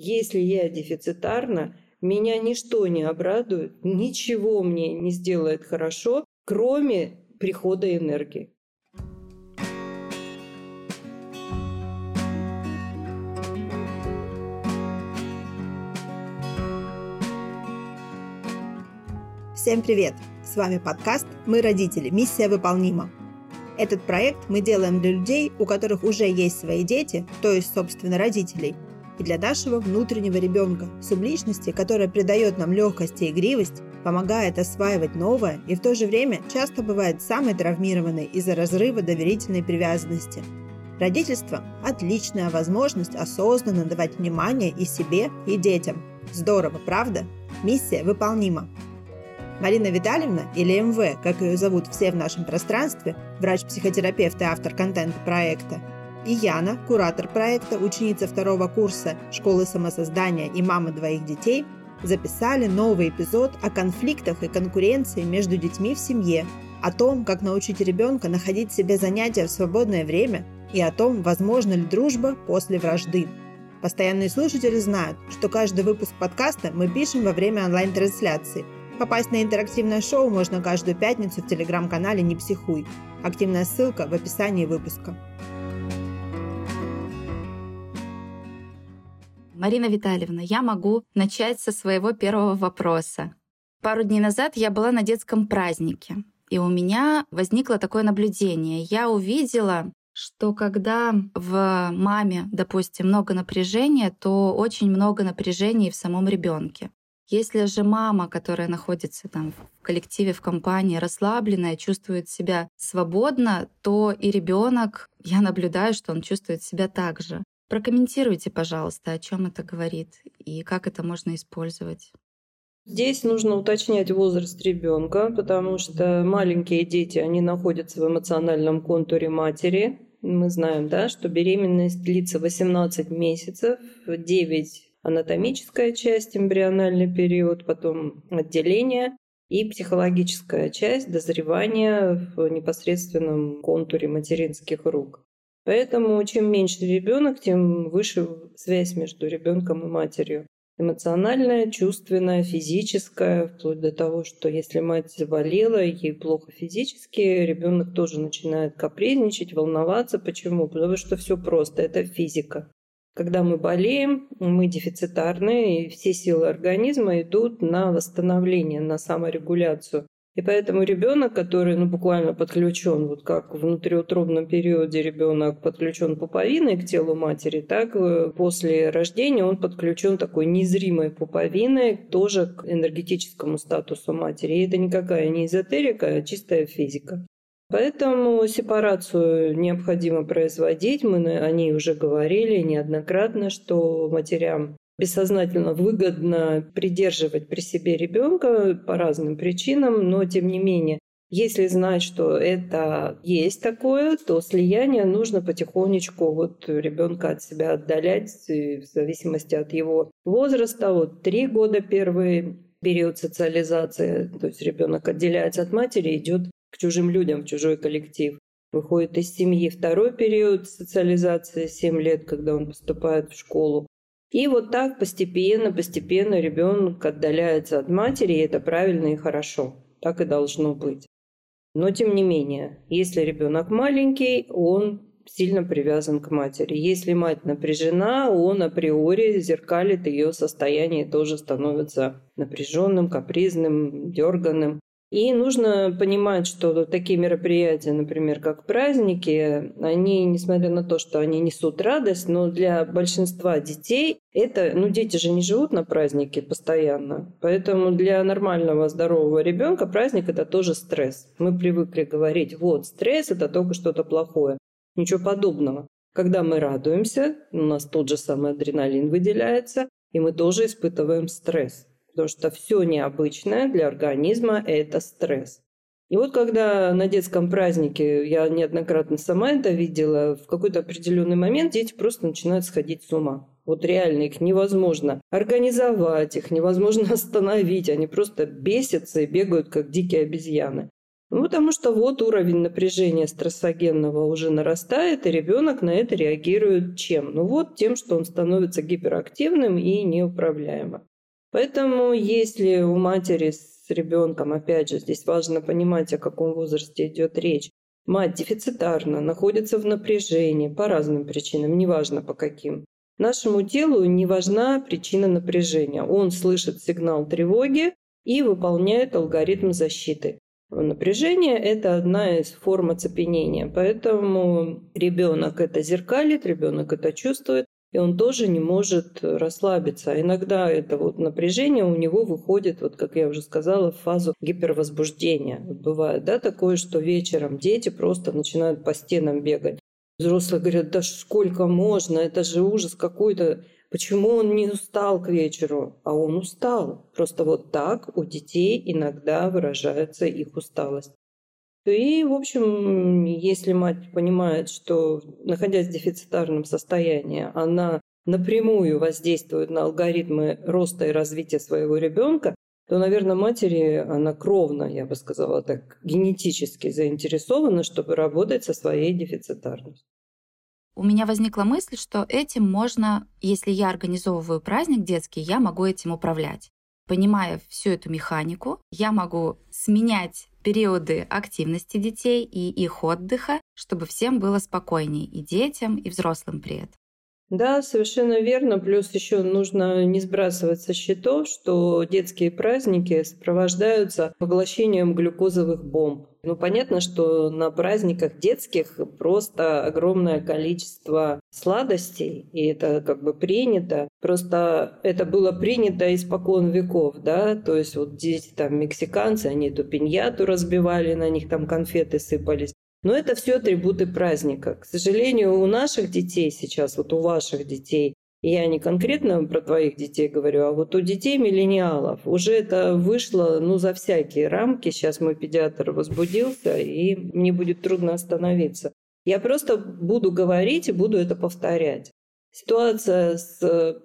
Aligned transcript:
Если 0.00 0.38
я 0.38 0.68
дефицитарна, 0.68 1.76
меня 2.00 2.38
ничто 2.38 2.86
не 2.86 3.02
обрадует, 3.02 3.84
ничего 3.84 4.62
мне 4.62 4.94
не 4.94 5.10
сделает 5.10 5.64
хорошо, 5.64 6.24
кроме 6.44 7.16
прихода 7.40 7.96
энергии. 7.96 8.54
Всем 19.56 19.82
привет! 19.82 20.14
С 20.44 20.54
вами 20.54 20.78
подкаст 20.78 21.26
«Мы 21.44 21.60
родители. 21.60 22.08
Миссия 22.10 22.48
выполнима». 22.48 23.10
Этот 23.76 24.00
проект 24.02 24.48
мы 24.48 24.60
делаем 24.60 25.00
для 25.00 25.10
людей, 25.10 25.50
у 25.58 25.64
которых 25.64 26.04
уже 26.04 26.28
есть 26.28 26.60
свои 26.60 26.84
дети, 26.84 27.26
то 27.42 27.52
есть, 27.52 27.74
собственно, 27.74 28.16
родителей, 28.16 28.76
и 29.18 29.24
для 29.24 29.38
нашего 29.38 29.80
внутреннего 29.80 30.36
ребенка, 30.36 30.88
субличности, 31.02 31.70
которая 31.70 32.08
придает 32.08 32.58
нам 32.58 32.72
легкость 32.72 33.20
и 33.22 33.30
игривость, 33.30 33.82
помогает 34.04 34.58
осваивать 34.58 35.14
новое 35.14 35.60
и 35.66 35.74
в 35.74 35.80
то 35.80 35.94
же 35.94 36.06
время 36.06 36.40
часто 36.52 36.82
бывает 36.82 37.20
самой 37.20 37.54
травмированной 37.54 38.24
из-за 38.24 38.54
разрыва 38.54 39.02
доверительной 39.02 39.62
привязанности. 39.62 40.42
Родительство– 41.00 41.62
отличная 41.84 42.50
возможность 42.50 43.14
осознанно 43.14 43.84
давать 43.84 44.18
внимание 44.18 44.70
и 44.70 44.84
себе, 44.84 45.30
и 45.46 45.56
детям. 45.56 46.02
Здорово, 46.32 46.78
правда? 46.84 47.24
Миссия 47.62 48.02
выполнима. 48.02 48.68
Марина 49.60 49.88
Витальевна, 49.88 50.42
или 50.54 50.80
МВ, 50.80 51.20
как 51.22 51.40
ее 51.40 51.56
зовут 51.56 51.88
все 51.88 52.12
в 52.12 52.16
нашем 52.16 52.44
пространстве, 52.44 53.16
врач-психотерапевт 53.40 54.40
и 54.40 54.44
автор 54.44 54.74
контента 54.74 55.18
проекта, 55.24 55.80
и 56.28 56.32
Яна, 56.34 56.76
куратор 56.86 57.26
проекта, 57.26 57.78
ученица 57.78 58.26
второго 58.26 58.68
курса 58.68 59.16
школы 59.32 59.64
самосоздания 59.64 60.52
и 60.52 60.60
мама 60.60 60.90
двоих 60.90 61.24
детей, 61.24 61.64
записали 62.02 62.66
новый 62.66 63.08
эпизод 63.08 63.52
о 63.62 63.70
конфликтах 63.70 64.42
и 64.42 64.48
конкуренции 64.48 65.22
между 65.22 65.56
детьми 65.56 65.94
в 65.94 65.98
семье, 65.98 66.46
о 66.82 66.92
том, 66.92 67.24
как 67.24 67.40
научить 67.40 67.80
ребенка 67.80 68.28
находить 68.28 68.72
себе 68.72 68.98
занятия 68.98 69.46
в 69.46 69.50
свободное 69.50 70.04
время 70.04 70.44
и 70.72 70.82
о 70.82 70.92
том, 70.92 71.22
возможно 71.22 71.72
ли 71.72 71.82
дружба 71.82 72.36
после 72.46 72.78
вражды. 72.78 73.26
Постоянные 73.80 74.28
слушатели 74.28 74.78
знают, 74.78 75.16
что 75.30 75.48
каждый 75.48 75.82
выпуск 75.82 76.12
подкаста 76.18 76.70
мы 76.74 76.88
пишем 76.88 77.24
во 77.24 77.32
время 77.32 77.64
онлайн-трансляции– 77.64 78.66
Попасть 78.98 79.30
на 79.30 79.44
интерактивное 79.44 80.00
шоу 80.00 80.28
можно 80.28 80.60
каждую 80.60 80.96
пятницу 80.96 81.40
в 81.40 81.46
телеграм-канале 81.46 82.20
«Не 82.20 82.34
психуй». 82.34 82.84
Активная 83.22 83.64
ссылка 83.64 84.08
в 84.08 84.12
описании 84.12 84.66
выпуска. 84.66 85.16
Марина 89.58 89.86
Витальевна, 89.86 90.40
я 90.40 90.62
могу 90.62 91.04
начать 91.14 91.58
со 91.58 91.72
своего 91.72 92.12
первого 92.12 92.54
вопроса. 92.54 93.34
Пару 93.82 94.04
дней 94.04 94.20
назад 94.20 94.56
я 94.56 94.70
была 94.70 94.92
на 94.92 95.02
детском 95.02 95.48
празднике, 95.48 96.18
и 96.48 96.58
у 96.58 96.68
меня 96.68 97.26
возникло 97.32 97.78
такое 97.78 98.04
наблюдение. 98.04 98.82
Я 98.82 99.10
увидела, 99.10 99.92
что 100.12 100.54
когда 100.54 101.12
в 101.34 101.90
маме, 101.92 102.44
допустим, 102.52 103.08
много 103.08 103.34
напряжения, 103.34 104.14
то 104.16 104.54
очень 104.54 104.90
много 104.90 105.24
напряжения 105.24 105.90
в 105.90 105.96
самом 105.96 106.28
ребенке. 106.28 106.92
Если 107.26 107.64
же 107.64 107.82
мама, 107.82 108.28
которая 108.28 108.68
находится 108.68 109.28
там 109.28 109.52
в 109.52 109.82
коллективе, 109.82 110.32
в 110.32 110.40
компании, 110.40 110.98
расслабленная, 110.98 111.74
чувствует 111.74 112.28
себя 112.28 112.68
свободно, 112.76 113.68
то 113.82 114.12
и 114.12 114.30
ребенок, 114.30 115.10
я 115.24 115.40
наблюдаю, 115.40 115.94
что 115.94 116.12
он 116.12 116.22
чувствует 116.22 116.62
себя 116.62 116.86
так 116.86 117.20
же. 117.20 117.42
Прокомментируйте, 117.68 118.50
пожалуйста, 118.50 119.12
о 119.12 119.18
чем 119.18 119.46
это 119.46 119.62
говорит 119.62 120.22
и 120.38 120.62
как 120.62 120.86
это 120.86 121.02
можно 121.02 121.34
использовать. 121.34 122.12
Здесь 122.86 123.22
нужно 123.22 123.56
уточнять 123.56 124.10
возраст 124.10 124.60
ребенка, 124.62 125.30
потому 125.30 125.76
что 125.76 126.22
маленькие 126.24 126.86
дети, 126.86 127.18
они 127.18 127.42
находятся 127.42 128.00
в 128.00 128.08
эмоциональном 128.08 128.80
контуре 128.80 129.28
матери. 129.28 129.98
Мы 130.22 130.48
знаем, 130.48 130.88
да, 130.88 131.10
что 131.10 131.28
беременность 131.28 132.02
длится 132.02 132.38
18 132.38 133.10
месяцев, 133.10 133.78
9 134.06 134.88
анатомическая 135.02 135.92
часть, 135.92 136.36
эмбриональный 136.36 137.12
период, 137.12 137.66
потом 137.66 138.24
отделение 138.30 139.16
и 139.48 139.68
психологическая 139.68 140.70
часть 140.70 141.10
дозревания 141.10 142.32
в 142.36 142.48
непосредственном 142.48 143.62
контуре 143.62 144.08
материнских 144.08 144.84
рук. 144.84 145.27
Поэтому 145.68 146.24
чем 146.24 146.50
меньше 146.50 146.86
ребенок, 146.86 147.40
тем 147.40 147.90
выше 147.90 148.26
связь 148.56 148.96
между 148.96 149.26
ребенком 149.26 149.82
и 149.82 149.86
матерью. 149.86 150.46
Эмоциональная, 150.78 151.70
чувственная, 151.70 152.42
физическая, 152.42 153.48
вплоть 153.48 153.78
до 153.78 153.92
того, 153.92 154.24
что 154.24 154.48
если 154.48 154.80
мать 154.80 155.12
заболела, 155.12 155.84
ей 155.84 156.14
плохо 156.14 156.50
физически, 156.52 157.20
ребенок 157.20 157.92
тоже 157.92 158.18
начинает 158.18 158.76
капризничать, 158.76 159.52
волноваться. 159.52 160.18
Почему? 160.18 160.68
Потому 160.68 160.96
что 160.96 161.18
все 161.18 161.36
просто, 161.36 161.82
это 161.82 162.02
физика. 162.02 162.70
Когда 163.14 163.42
мы 163.42 163.58
болеем, 163.58 164.26
мы 164.38 164.68
дефицитарны, 164.68 165.84
и 165.84 165.88
все 165.90 166.14
силы 166.14 166.48
организма 166.48 167.20
идут 167.20 167.60
на 167.60 167.92
восстановление, 167.92 168.80
на 168.80 168.96
саморегуляцию. 168.96 170.06
И 170.38 170.40
поэтому 170.40 170.84
ребенок, 170.84 171.34
который 171.34 171.76
ну, 171.76 171.86
буквально 171.86 172.32
подключен, 172.32 173.08
вот 173.08 173.24
как 173.24 173.52
в 173.52 173.58
внутриутробном 173.58 174.46
периоде 174.46 175.02
ребенок 175.02 175.60
подключен 175.60 176.14
пуповиной 176.14 176.76
к 176.76 176.84
телу 176.84 177.16
матери, 177.16 177.60
так 177.60 177.96
после 178.36 178.90
рождения 178.90 179.44
он 179.44 179.56
подключен 179.56 180.16
такой 180.16 180.46
незримой 180.46 181.10
пуповиной 181.10 181.96
тоже 181.96 182.46
к 182.46 182.64
энергетическому 182.64 183.58
статусу 183.58 184.12
матери. 184.12 184.52
И 184.52 184.68
это 184.68 184.76
никакая 184.76 185.28
не 185.28 185.46
эзотерика, 185.46 186.06
а 186.06 186.22
чистая 186.22 186.66
физика. 186.66 187.26
Поэтому 187.68 188.46
сепарацию 188.46 189.58
необходимо 189.58 190.22
производить. 190.22 191.02
Мы 191.02 191.36
о 191.36 191.50
ней 191.50 191.74
уже 191.74 191.94
говорили 191.94 192.58
неоднократно, 192.58 193.50
что 193.50 194.08
матерям 194.08 194.76
бессознательно 194.98 195.74
выгодно 195.74 196.68
придерживать 196.74 197.48
при 197.48 197.60
себе 197.60 197.96
ребенка 197.96 198.74
по 198.74 198.96
разным 198.96 199.36
причинам, 199.36 200.10
но 200.10 200.24
тем 200.24 200.48
не 200.48 200.58
менее, 200.58 200.98
если 201.30 201.66
знать, 201.66 202.02
что 202.02 202.38
это 202.38 203.18
есть 203.22 203.62
такое, 203.62 204.16
то 204.16 204.40
слияние 204.40 205.04
нужно 205.04 205.42
потихонечку 205.42 206.32
вот 206.32 206.66
ребенка 206.68 207.30
от 207.30 207.42
себя 207.42 207.72
отдалять 207.72 208.30
в 208.48 208.84
зависимости 208.84 209.54
от 209.54 209.74
его 209.74 210.10
возраста. 210.24 210.92
Вот 210.92 211.22
три 211.22 211.46
года 211.46 211.82
первый 211.82 212.56
период 212.80 213.18
социализации, 213.18 214.30
то 214.40 214.46
есть 214.46 214.62
ребенок 214.62 215.06
отделяется 215.06 215.62
от 215.62 215.72
матери, 215.72 216.16
идет 216.16 216.50
к 216.70 216.78
чужим 216.78 217.10
людям, 217.10 217.42
в 217.42 217.46
чужой 217.46 217.76
коллектив. 217.76 218.38
Выходит 218.72 219.16
из 219.18 219.34
семьи 219.34 219.68
второй 219.68 220.14
период 220.14 220.68
социализации, 220.68 221.66
7 221.66 222.00
лет, 222.00 222.24
когда 222.26 222.54
он 222.54 222.66
поступает 222.66 223.30
в 223.30 223.38
школу. 223.38 223.86
И 224.30 224.46
вот 224.46 224.70
так 224.70 224.98
постепенно, 224.98 225.72
постепенно 225.72 226.38
ребенок 226.38 227.04
отдаляется 227.04 227.78
от 227.78 227.88
матери, 227.88 228.34
и 228.34 228.40
это 228.40 228.60
правильно 228.60 229.12
и 229.12 229.16
хорошо. 229.16 229.76
Так 230.00 230.20
и 230.20 230.24
должно 230.24 230.74
быть. 230.74 231.06
Но 231.74 231.90
тем 231.90 232.14
не 232.14 232.22
менее, 232.22 232.84
если 232.88 233.22
ребенок 233.22 233.70
маленький, 233.70 234.46
он 234.50 235.08
сильно 235.26 235.62
привязан 235.62 236.20
к 236.20 236.30
матери. 236.30 236.76
Если 236.76 237.12
мать 237.12 237.44
напряжена, 237.44 238.30
он 238.30 238.62
априори 238.62 239.38
зеркалит 239.40 240.06
ее 240.06 240.32
состояние 240.32 241.06
и 241.06 241.10
тоже 241.10 241.38
становится 241.38 242.22
напряженным, 242.36 243.08
капризным, 243.08 244.12
дерганным. 244.12 244.80
И 245.10 245.32
нужно 245.32 245.94
понимать, 245.98 246.46
что 246.46 246.84
такие 246.84 247.18
мероприятия, 247.18 247.92
например, 247.92 248.40
как 248.40 248.66
праздники, 248.66 249.72
они, 249.82 250.26
несмотря 250.26 250.68
на 250.68 250.84
то, 250.84 250.98
что 250.98 251.18
они 251.18 251.40
несут 251.40 251.80
радость, 251.80 252.28
но 252.28 252.50
для 252.50 252.84
большинства 252.84 253.58
детей 253.58 254.20
это, 254.34 254.72
ну, 254.74 254.90
дети 254.90 255.16
же 255.16 255.30
не 255.30 255.40
живут 255.40 255.72
на 255.72 255.82
празднике 255.82 256.42
постоянно. 256.42 257.34
Поэтому 257.40 257.92
для 257.92 258.22
нормального 258.22 258.90
здорового 258.90 259.38
ребенка 259.38 259.86
праздник 259.86 260.28
это 260.28 260.44
тоже 260.44 260.74
стресс. 260.74 261.32
Мы 261.38 261.58
привыкли 261.58 262.04
говорить, 262.04 262.58
вот, 262.58 262.84
стресс 262.84 263.30
это 263.30 263.48
только 263.48 263.72
что-то 263.72 264.04
плохое. 264.04 264.58
Ничего 264.94 265.24
подобного. 265.24 265.86
Когда 266.14 266.42
мы 266.42 266.60
радуемся, 266.60 267.36
у 267.52 267.62
нас 267.62 267.86
тот 267.86 268.10
же 268.10 268.18
самый 268.18 268.50
адреналин 268.50 269.08
выделяется, 269.08 269.88
и 270.12 270.20
мы 270.20 270.32
тоже 270.32 270.66
испытываем 270.66 271.28
стресс 271.28 271.87
потому 272.18 272.28
что 272.28 272.50
все 272.50 272.82
необычное 272.82 273.68
для 273.68 273.86
организма– 273.86 274.60
это 274.66 274.98
стресс. 274.98 275.60
И 276.08 276.16
вот 276.16 276.32
когда 276.32 276.92
на 276.92 277.06
детском 277.06 277.48
празднике, 277.48 278.28
я 278.28 278.48
неоднократно 278.48 279.18
сама 279.18 279.52
это 279.52 279.70
видела, 279.70 280.34
в 280.34 280.48
какой-то 280.48 280.80
определенный 280.80 281.36
момент 281.36 281.74
дети 281.74 281.94
просто 281.94 282.26
начинают 282.26 282.64
сходить 282.64 283.04
с 283.04 283.12
ума. 283.12 283.48
Вот 283.64 283.84
реально 283.84 284.24
их 284.24 284.40
невозможно 284.40 285.20
организовать, 285.30 286.34
их 286.34 286.50
невозможно 286.50 287.06
остановить, 287.12 287.88
они 287.88 288.08
просто 288.08 288.46
бесятся 288.46 289.20
и 289.20 289.26
бегают, 289.26 289.68
как 289.68 289.90
дикие 289.90 290.22
обезьяны. 290.22 290.90
Ну, 291.30 291.44
потому 291.44 291.70
что 291.70 291.92
вот 291.92 292.20
уровень 292.20 292.62
напряжения 292.62 293.28
стрессогенного 293.28 294.24
уже 294.24 294.50
нарастает, 294.50 295.24
и 295.24 295.30
ребенок 295.30 295.82
на 295.82 295.90
это 295.90 296.16
реагирует 296.16 296.96
чем? 296.96 297.32
Ну 297.32 297.44
вот 297.44 297.76
тем, 297.76 297.94
что 297.94 298.16
он 298.16 298.24
становится 298.24 298.82
гиперактивным 298.82 299.78
и 299.78 300.02
неуправляемым. 300.02 301.02
Поэтому 301.50 302.12
если 302.12 302.82
у 302.82 302.96
матери 302.96 303.50
с 303.50 303.88
ребенком, 303.88 304.52
опять 304.52 304.90
же, 304.90 304.98
здесь 304.98 305.24
важно 305.24 305.60
понимать, 305.60 306.12
о 306.12 306.18
каком 306.18 306.52
возрасте 306.54 307.06
идет 307.06 307.38
речь, 307.38 307.70
мать 308.04 308.34
дефицитарна, 308.34 309.20
находится 309.20 309.78
в 309.78 309.86
напряжении 309.86 310.68
по 310.68 310.88
разным 310.88 311.26
причинам, 311.26 311.78
неважно 311.78 312.22
по 312.22 312.34
каким. 312.34 312.84
Нашему 313.18 313.62
телу 313.62 314.04
не 314.04 314.26
важна 314.26 314.80
причина 314.80 315.26
напряжения. 315.26 316.02
Он 316.02 316.30
слышит 316.30 316.82
сигнал 316.82 317.26
тревоги 317.26 317.94
и 318.24 318.42
выполняет 318.42 319.16
алгоритм 319.16 319.72
защиты. 319.72 320.38
Напряжение– 320.70 321.56
это 321.58 321.96
одна 321.96 322.38
из 322.38 322.52
форм 322.52 322.90
оцепенения, 322.90 323.66
поэтому 323.66 324.90
ребенок 324.94 325.60
это 325.60 325.80
зеркалит, 325.80 326.44
ребенок 326.44 326.92
это 326.92 327.12
чувствует, 327.12 327.64
и 327.92 327.98
он 327.98 328.16
тоже 328.16 328.48
не 328.48 328.60
может 328.60 329.18
расслабиться. 329.22 330.12
А 330.12 330.20
иногда 330.20 330.70
это 330.70 330.96
вот 330.96 331.18
напряжение 331.18 331.84
у 331.84 331.96
него 331.96 332.24
выходит, 332.24 332.80
вот 332.80 332.96
как 332.96 333.16
я 333.16 333.28
уже 333.28 333.42
сказала, 333.42 333.92
в 333.92 333.96
фазу 333.96 334.34
гипервозбуждения. 334.40 335.60
Бывает 335.60 336.24
да, 336.24 336.38
такое, 336.38 336.76
что 336.76 336.98
вечером 336.98 337.58
дети 337.58 337.88
просто 337.88 338.32
начинают 338.32 338.84
по 338.84 338.94
стенам 338.94 339.42
бегать. 339.42 339.78
Взрослые 340.18 340.60
говорят, 340.60 340.90
да 340.90 341.00
сколько 341.02 341.66
можно, 341.66 342.18
это 342.18 342.42
же 342.44 342.62
ужас 342.62 342.94
какой-то. 342.94 343.64
Почему 343.90 344.30
он 344.30 344.54
не 344.54 344.68
устал 344.68 345.22
к 345.22 345.28
вечеру? 345.28 345.96
А 346.04 346.12
он 346.12 346.36
устал. 346.36 347.06
Просто 347.14 347.44
вот 347.44 347.72
так 347.72 348.16
у 348.18 348.24
детей 348.24 348.82
иногда 348.84 349.48
выражается 349.48 350.26
их 350.26 350.56
усталость. 350.56 351.12
И, 351.90 352.24
в 352.24 352.32
общем, 352.32 353.24
если 353.24 353.72
мать 353.72 354.12
понимает, 354.12 354.68
что, 354.68 355.22
находясь 355.44 355.88
в 355.88 355.92
дефицитарном 355.92 356.64
состоянии, 356.64 357.50
она 357.54 358.00
напрямую 358.26 358.98
воздействует 358.98 359.70
на 359.70 359.84
алгоритмы 359.84 360.58
роста 360.64 361.06
и 361.06 361.12
развития 361.12 361.60
своего 361.60 361.96
ребенка, 361.96 362.54
то, 362.88 362.98
наверное, 362.98 363.36
матери, 363.36 363.96
она 363.96 364.34
кровно, 364.34 364.84
я 364.84 365.04
бы 365.04 365.14
сказала 365.14 365.62
так, 365.62 365.98
генетически 366.02 366.90
заинтересована, 366.90 367.82
чтобы 367.82 368.16
работать 368.16 368.64
со 368.64 368.72
своей 368.72 369.12
дефицитарностью 369.12 370.06
у 370.98 371.04
меня 371.04 371.26
возникла 371.26 371.62
мысль, 371.62 371.96
что 371.96 372.26
этим 372.28 372.68
можно, 372.68 373.28
если 373.40 373.70
я 373.70 373.88
организовываю 373.88 374.60
праздник 374.60 375.04
детский, 375.04 375.40
я 375.40 375.60
могу 375.60 375.84
этим 375.84 376.10
управлять. 376.10 376.72
Понимая 377.08 377.58
всю 377.68 377.90
эту 377.90 378.10
механику, 378.10 378.80
я 378.90 379.12
могу 379.12 379.58
сменять 379.70 380.48
периоды 380.62 381.26
активности 381.30 381.96
детей 381.96 382.44
и 382.44 382.68
их 382.70 383.02
отдыха, 383.02 383.62
чтобы 383.74 384.04
всем 384.04 384.38
было 384.38 384.58
спокойней, 384.58 385.24
и 385.24 385.42
детям, 385.42 385.96
и 385.96 386.10
взрослым 386.10 386.60
при 386.60 386.76
этом. 386.76 386.92
Да, 387.48 387.80
совершенно 387.80 388.40
верно. 388.40 388.78
Плюс 388.78 389.10
еще 389.14 389.42
нужно 389.42 390.04
не 390.04 390.20
сбрасывать 390.20 390.82
со 390.82 390.92
счетов, 390.92 391.48
что 391.48 392.04
детские 392.04 392.50
праздники 392.50 393.22
сопровождаются 393.22 394.34
поглощением 394.38 395.14
глюкозовых 395.14 395.82
бомб. 395.82 396.27
Ну, 396.44 396.54
понятно, 396.54 397.00
что 397.00 397.50
на 397.50 397.70
праздниках 397.70 398.38
детских 398.38 398.98
просто 399.18 399.84
огромное 399.84 400.40
количество 400.40 401.40
сладостей, 401.50 402.48
и 402.52 402.66
это 402.66 403.00
как 403.00 403.22
бы 403.22 403.34
принято. 403.34 404.08
Просто 404.20 405.00
это 405.02 405.24
было 405.24 405.50
принято 405.50 406.14
испокон 406.14 406.70
веков, 406.70 407.16
да, 407.18 407.56
то 407.56 407.76
есть 407.76 407.96
вот 407.96 408.16
дети 408.16 408.52
там 408.54 408.78
мексиканцы, 408.78 409.46
они 409.46 409.70
эту 409.70 409.82
пиньяту 409.82 410.46
разбивали, 410.46 411.14
на 411.14 411.28
них 411.28 411.48
там 411.48 411.66
конфеты 411.66 412.20
сыпались. 412.20 412.72
Но 413.02 413.14
это 413.14 413.34
все 413.34 413.56
атрибуты 413.56 414.06
праздника. 414.06 414.74
К 414.74 414.84
сожалению, 414.84 415.58
у 415.60 415.66
наших 415.66 416.10
детей 416.10 416.50
сейчас, 416.50 416.96
вот 416.96 417.12
у 417.12 417.20
ваших 417.20 417.66
детей, 417.66 418.14
я 418.42 418.66
не 418.66 418.78
конкретно 418.78 419.44
про 419.44 419.60
твоих 419.60 419.96
детей 419.96 420.28
говорю, 420.28 420.64
а 420.64 420.72
вот 420.72 420.94
у 420.94 421.00
детей 421.00 421.38
миллениалов 421.38 422.20
уже 422.24 422.52
это 422.52 422.94
вышло 422.94 423.58
ну, 423.60 423.78
за 423.78 423.94
всякие 423.94 424.48
рамки. 424.48 424.90
Сейчас 424.90 425.20
мой 425.20 425.34
педиатр 425.34 425.90
возбудился, 425.90 426.78
и 426.78 427.16
мне 427.16 427.52
будет 427.52 427.82
трудно 427.82 428.14
остановиться. 428.14 428.92
Я 429.24 429.40
просто 429.40 429.76
буду 429.76 430.30
говорить 430.30 430.88
и 430.88 430.92
буду 430.92 431.18
это 431.18 431.34
повторять. 431.34 432.12
Ситуация 432.50 433.36
с 433.36 433.60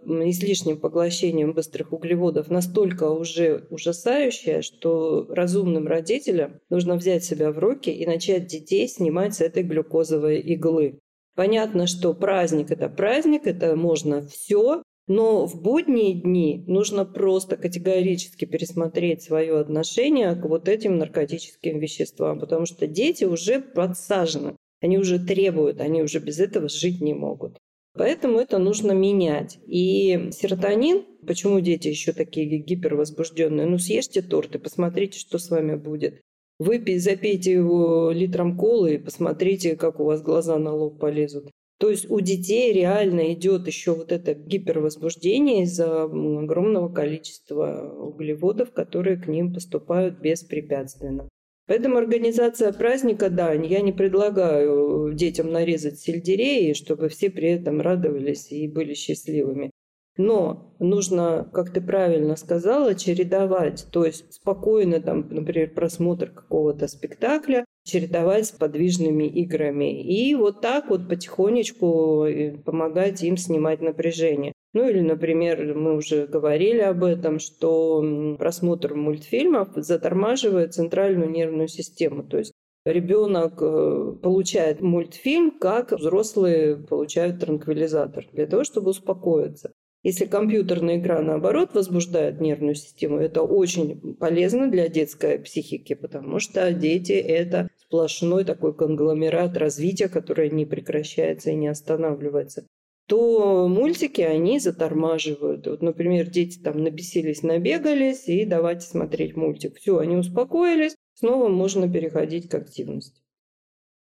излишним 0.06 0.80
поглощением 0.80 1.54
быстрых 1.54 1.94
углеводов 1.94 2.50
настолько 2.50 3.10
уже 3.10 3.66
ужасающая, 3.70 4.62
что 4.62 5.26
разумным 5.30 5.88
родителям 5.88 6.60
нужно 6.70 6.96
взять 6.96 7.24
себя 7.24 7.52
в 7.52 7.60
руки 7.60 7.90
и 7.90 8.06
начать 8.06 8.48
детей 8.48 8.88
снимать 8.88 9.36
с 9.36 9.42
этой 9.42 9.64
глюкозовой 9.64 10.40
иглы. 10.40 11.00
Понятно, 11.36 11.88
что 11.88 12.14
праздник– 12.14 12.70
это 12.72 12.90
праздник, 12.90 13.48
это 13.48 13.76
можно 13.76 14.22
все, 14.28 14.84
но 15.08 15.46
в 15.46 15.62
будние 15.62 16.14
дни 16.14 16.64
нужно 16.68 17.06
просто 17.06 17.58
категорически 17.58 18.46
пересмотреть 18.46 19.24
свое 19.24 19.60
отношение 19.60 20.36
к 20.36 20.46
вот 20.46 20.70
этим 20.70 20.98
наркотическим 20.98 21.80
веществам, 21.80 22.40
потому 22.40 22.66
что 22.66 22.88
дети 22.88 23.26
уже 23.26 23.60
подсажены, 23.60 24.56
они 24.82 24.98
уже 24.98 25.18
требуют, 25.20 25.82
они 25.82 26.04
уже 26.04 26.20
без 26.20 26.40
этого 26.40 26.70
жить 26.70 27.02
не 27.02 27.14
могут. 27.14 27.58
Поэтому 27.96 28.40
это 28.40 28.58
нужно 28.58 28.92
менять. 28.92 29.60
И 29.68 30.30
серотонин, 30.32 31.06
почему 31.28 31.60
дети 31.60 31.90
еще 31.90 32.12
такие 32.12 32.58
гипервозбужденные? 32.58 33.68
Ну, 33.68 33.78
съешьте 33.78 34.22
торт 34.22 34.56
и 34.56 34.60
посмотрите, 34.60 35.20
что 35.20 35.38
с 35.38 35.50
вами 35.50 35.76
будет. 35.76 36.22
Выпей, 36.64 36.98
запейте 36.98 37.52
его 37.52 38.12
литром 38.12 38.58
колы 38.58 38.96
и 38.96 38.98
посмотрите, 38.98 39.76
как 39.76 40.00
у 40.00 40.06
вас 40.06 40.22
глаза 40.22 40.58
на 40.58 40.74
лоб 40.74 41.00
полезут. 41.00 41.50
То 41.80 41.90
есть 41.90 42.10
у 42.10 42.22
детей 42.22 42.72
реально 42.72 43.34
идет 43.34 43.68
еще 43.68 43.94
вот 43.94 44.14
это 44.14 44.34
гипервозбуждение 44.34 45.64
из-за 45.64 46.04
огромного 46.04 46.88
количества 46.88 47.94
углеводов, 48.00 48.72
которые 48.72 49.18
к 49.18 49.28
ним 49.28 49.54
поступают 49.54 50.22
беспрепятственно. 50.22 51.28
Поэтому 51.68 51.98
организация 51.98 52.72
праздника, 52.72 53.30
да, 53.30 53.52
я 53.52 53.82
не 53.82 53.92
предлагаю 53.92 55.14
детям 55.14 55.52
нарезать 55.52 56.00
сельдерей, 56.00 56.74
чтобы 56.74 57.10
все 57.10 57.30
при 57.30 57.50
этом 57.50 57.82
радовались 57.82 58.52
и 58.52 58.68
были 58.70 58.94
счастливыми. 58.94 59.72
Но 60.16 60.76
нужно, 60.80 61.50
как 61.54 61.72
ты 61.72 61.82
правильно 61.82 62.36
сказала, 62.36 62.94
чередовать, 62.94 63.88
то 63.92 64.06
есть 64.06 64.32
спокойно, 64.32 65.02
там, 65.02 65.28
например, 65.30 65.74
просмотр 65.74 66.30
какого-то 66.30 66.88
спектакля, 66.88 67.66
чередовать 67.84 68.46
с 68.46 68.52
подвижными 68.52 69.24
играми. 69.24 70.02
И 70.04 70.36
вот 70.36 70.62
так 70.62 70.90
вот 70.90 71.10
потихонечку 71.10 72.26
э, 72.26 72.58
помогать 72.58 73.24
им 73.24 73.38
снимать 73.38 73.82
напряжение. 73.82 74.54
Ну 74.74 74.88
или, 74.88 75.02
например, 75.02 75.76
мы 75.76 75.96
уже 75.96 76.28
говорили 76.28 76.80
об 76.80 77.04
этом, 77.04 77.40
что 77.40 78.36
просмотр 78.38 78.96
мультфильмов 78.96 79.70
затормаживает 79.76 80.74
центральную 80.74 81.30
нервную 81.30 81.68
систему. 81.68 82.24
То 82.24 82.38
есть 82.38 82.54
ребенок 82.86 83.62
э, 83.62 84.16
получает 84.22 84.82
мультфильм, 84.82 85.52
как 85.52 85.92
взрослые 85.92 86.78
получают 86.78 87.40
транквилизатор, 87.40 88.28
для 88.32 88.46
того, 88.46 88.64
чтобы 88.64 88.92
успокоиться. 88.92 89.74
Если 90.04 90.26
компьютерная 90.26 90.98
игра, 90.98 91.22
наоборот, 91.22 91.74
возбуждает 91.74 92.42
нервную 92.42 92.76
систему, 92.76 93.18
это 93.18 93.42
очень 93.42 94.16
полезно 94.16 94.70
для 94.70 94.90
детской 94.90 95.40
психики, 95.40 95.96
потому 95.96 96.40
что 96.40 96.74
дети– 96.74 97.12
это 97.14 97.70
сплошной 97.78 98.44
такой 98.44 98.76
конгломерат 98.76 99.56
развития, 99.56 100.10
которое 100.10 100.50
не 100.50 100.66
прекращается 100.66 101.52
и 101.52 101.56
не 101.56 101.70
останавливается 101.70 102.66
то 103.08 103.68
мультики, 103.68 104.22
они 104.22 104.60
затормаживают. 104.60 105.68
Вот, 105.68 105.82
например, 105.82 106.30
дети 106.30 106.60
там 106.60 106.84
набесились, 106.84 107.44
набегались, 107.44 108.28
и 108.28 108.46
давайте 108.46 108.88
смотреть 108.88 109.36
мультик. 109.36 109.78
Все, 109.78 109.98
они 109.98 110.16
успокоились, 110.16 110.96
снова 111.14 111.50
можно 111.50 111.92
переходить 111.92 112.50
к 112.50 112.56
активности. 112.56 113.22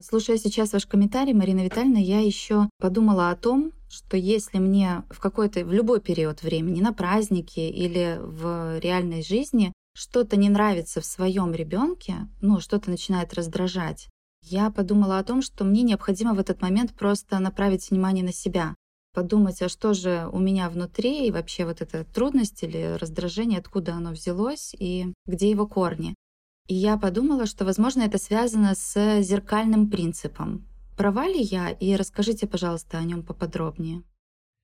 Слушая 0.03 0.37
сейчас 0.37 0.73
ваш 0.73 0.87
комментарий, 0.87 1.33
Марина 1.33 1.61
Витальевна, 1.61 1.99
я 1.99 2.19
еще 2.19 2.69
подумала 2.81 3.31
о 3.31 3.37
том, 3.37 3.71
что 3.89 4.17
если 4.17 4.59
мне 4.59 5.05
в 5.11 5.21
какой-то, 5.21 5.65
в 5.65 5.73
любой 5.73 6.01
период 6.01 6.43
времени, 6.43 6.81
на 6.81 6.93
празднике 6.93 7.71
или 7.71 8.19
в 8.21 8.81
реальной 8.81 9.23
жизни, 9.23 9.73
что-то 9.95 10.37
не 10.37 10.49
нравится 10.49 11.01
в 11.01 11.07
своем 11.07 11.55
ребенке, 11.55 12.27
ну, 12.41 12.59
что-то 12.59 12.91
начинает 12.91 13.33
раздражать, 13.35 14.09
я 14.43 14.73
подумала 14.73 15.21
о 15.21 15.25
том, 15.25 15.41
что 15.41 15.63
мне 15.63 15.83
необходимо 15.83 16.35
в 16.35 16.41
этот 16.41 16.61
момент 16.63 16.95
просто 16.95 17.39
направить 17.39 17.89
внимание 17.89 18.25
на 18.25 18.33
себя, 18.33 18.75
подумать, 19.15 19.63
а 19.63 19.69
что 19.69 19.95
же 19.95 20.29
у 20.33 20.41
меня 20.41 20.69
внутри, 20.69 21.29
и 21.29 21.31
вообще 21.31 21.65
вот 21.65 21.81
эта 21.81 22.05
трудность 22.05 22.65
или 22.65 22.97
раздражение, 23.01 23.61
откуда 23.61 23.95
оно 23.95 24.11
взялось 24.11 24.75
и 24.77 25.13
где 25.27 25.49
его 25.49 25.69
корни. 25.69 26.17
И 26.73 26.75
я 26.75 26.97
подумала, 26.97 27.45
что, 27.45 27.67
возможно, 27.67 28.00
это 28.00 28.17
связано 28.17 28.75
с 28.75 29.21
зеркальным 29.21 29.91
принципом. 29.91 30.67
Права 30.97 31.29
ли 31.29 31.38
я? 31.38 31.69
И 31.69 31.95
расскажите, 31.97 32.47
пожалуйста, 32.47 32.97
о 32.97 33.02
нем 33.02 33.23
поподробнее. 33.23 34.05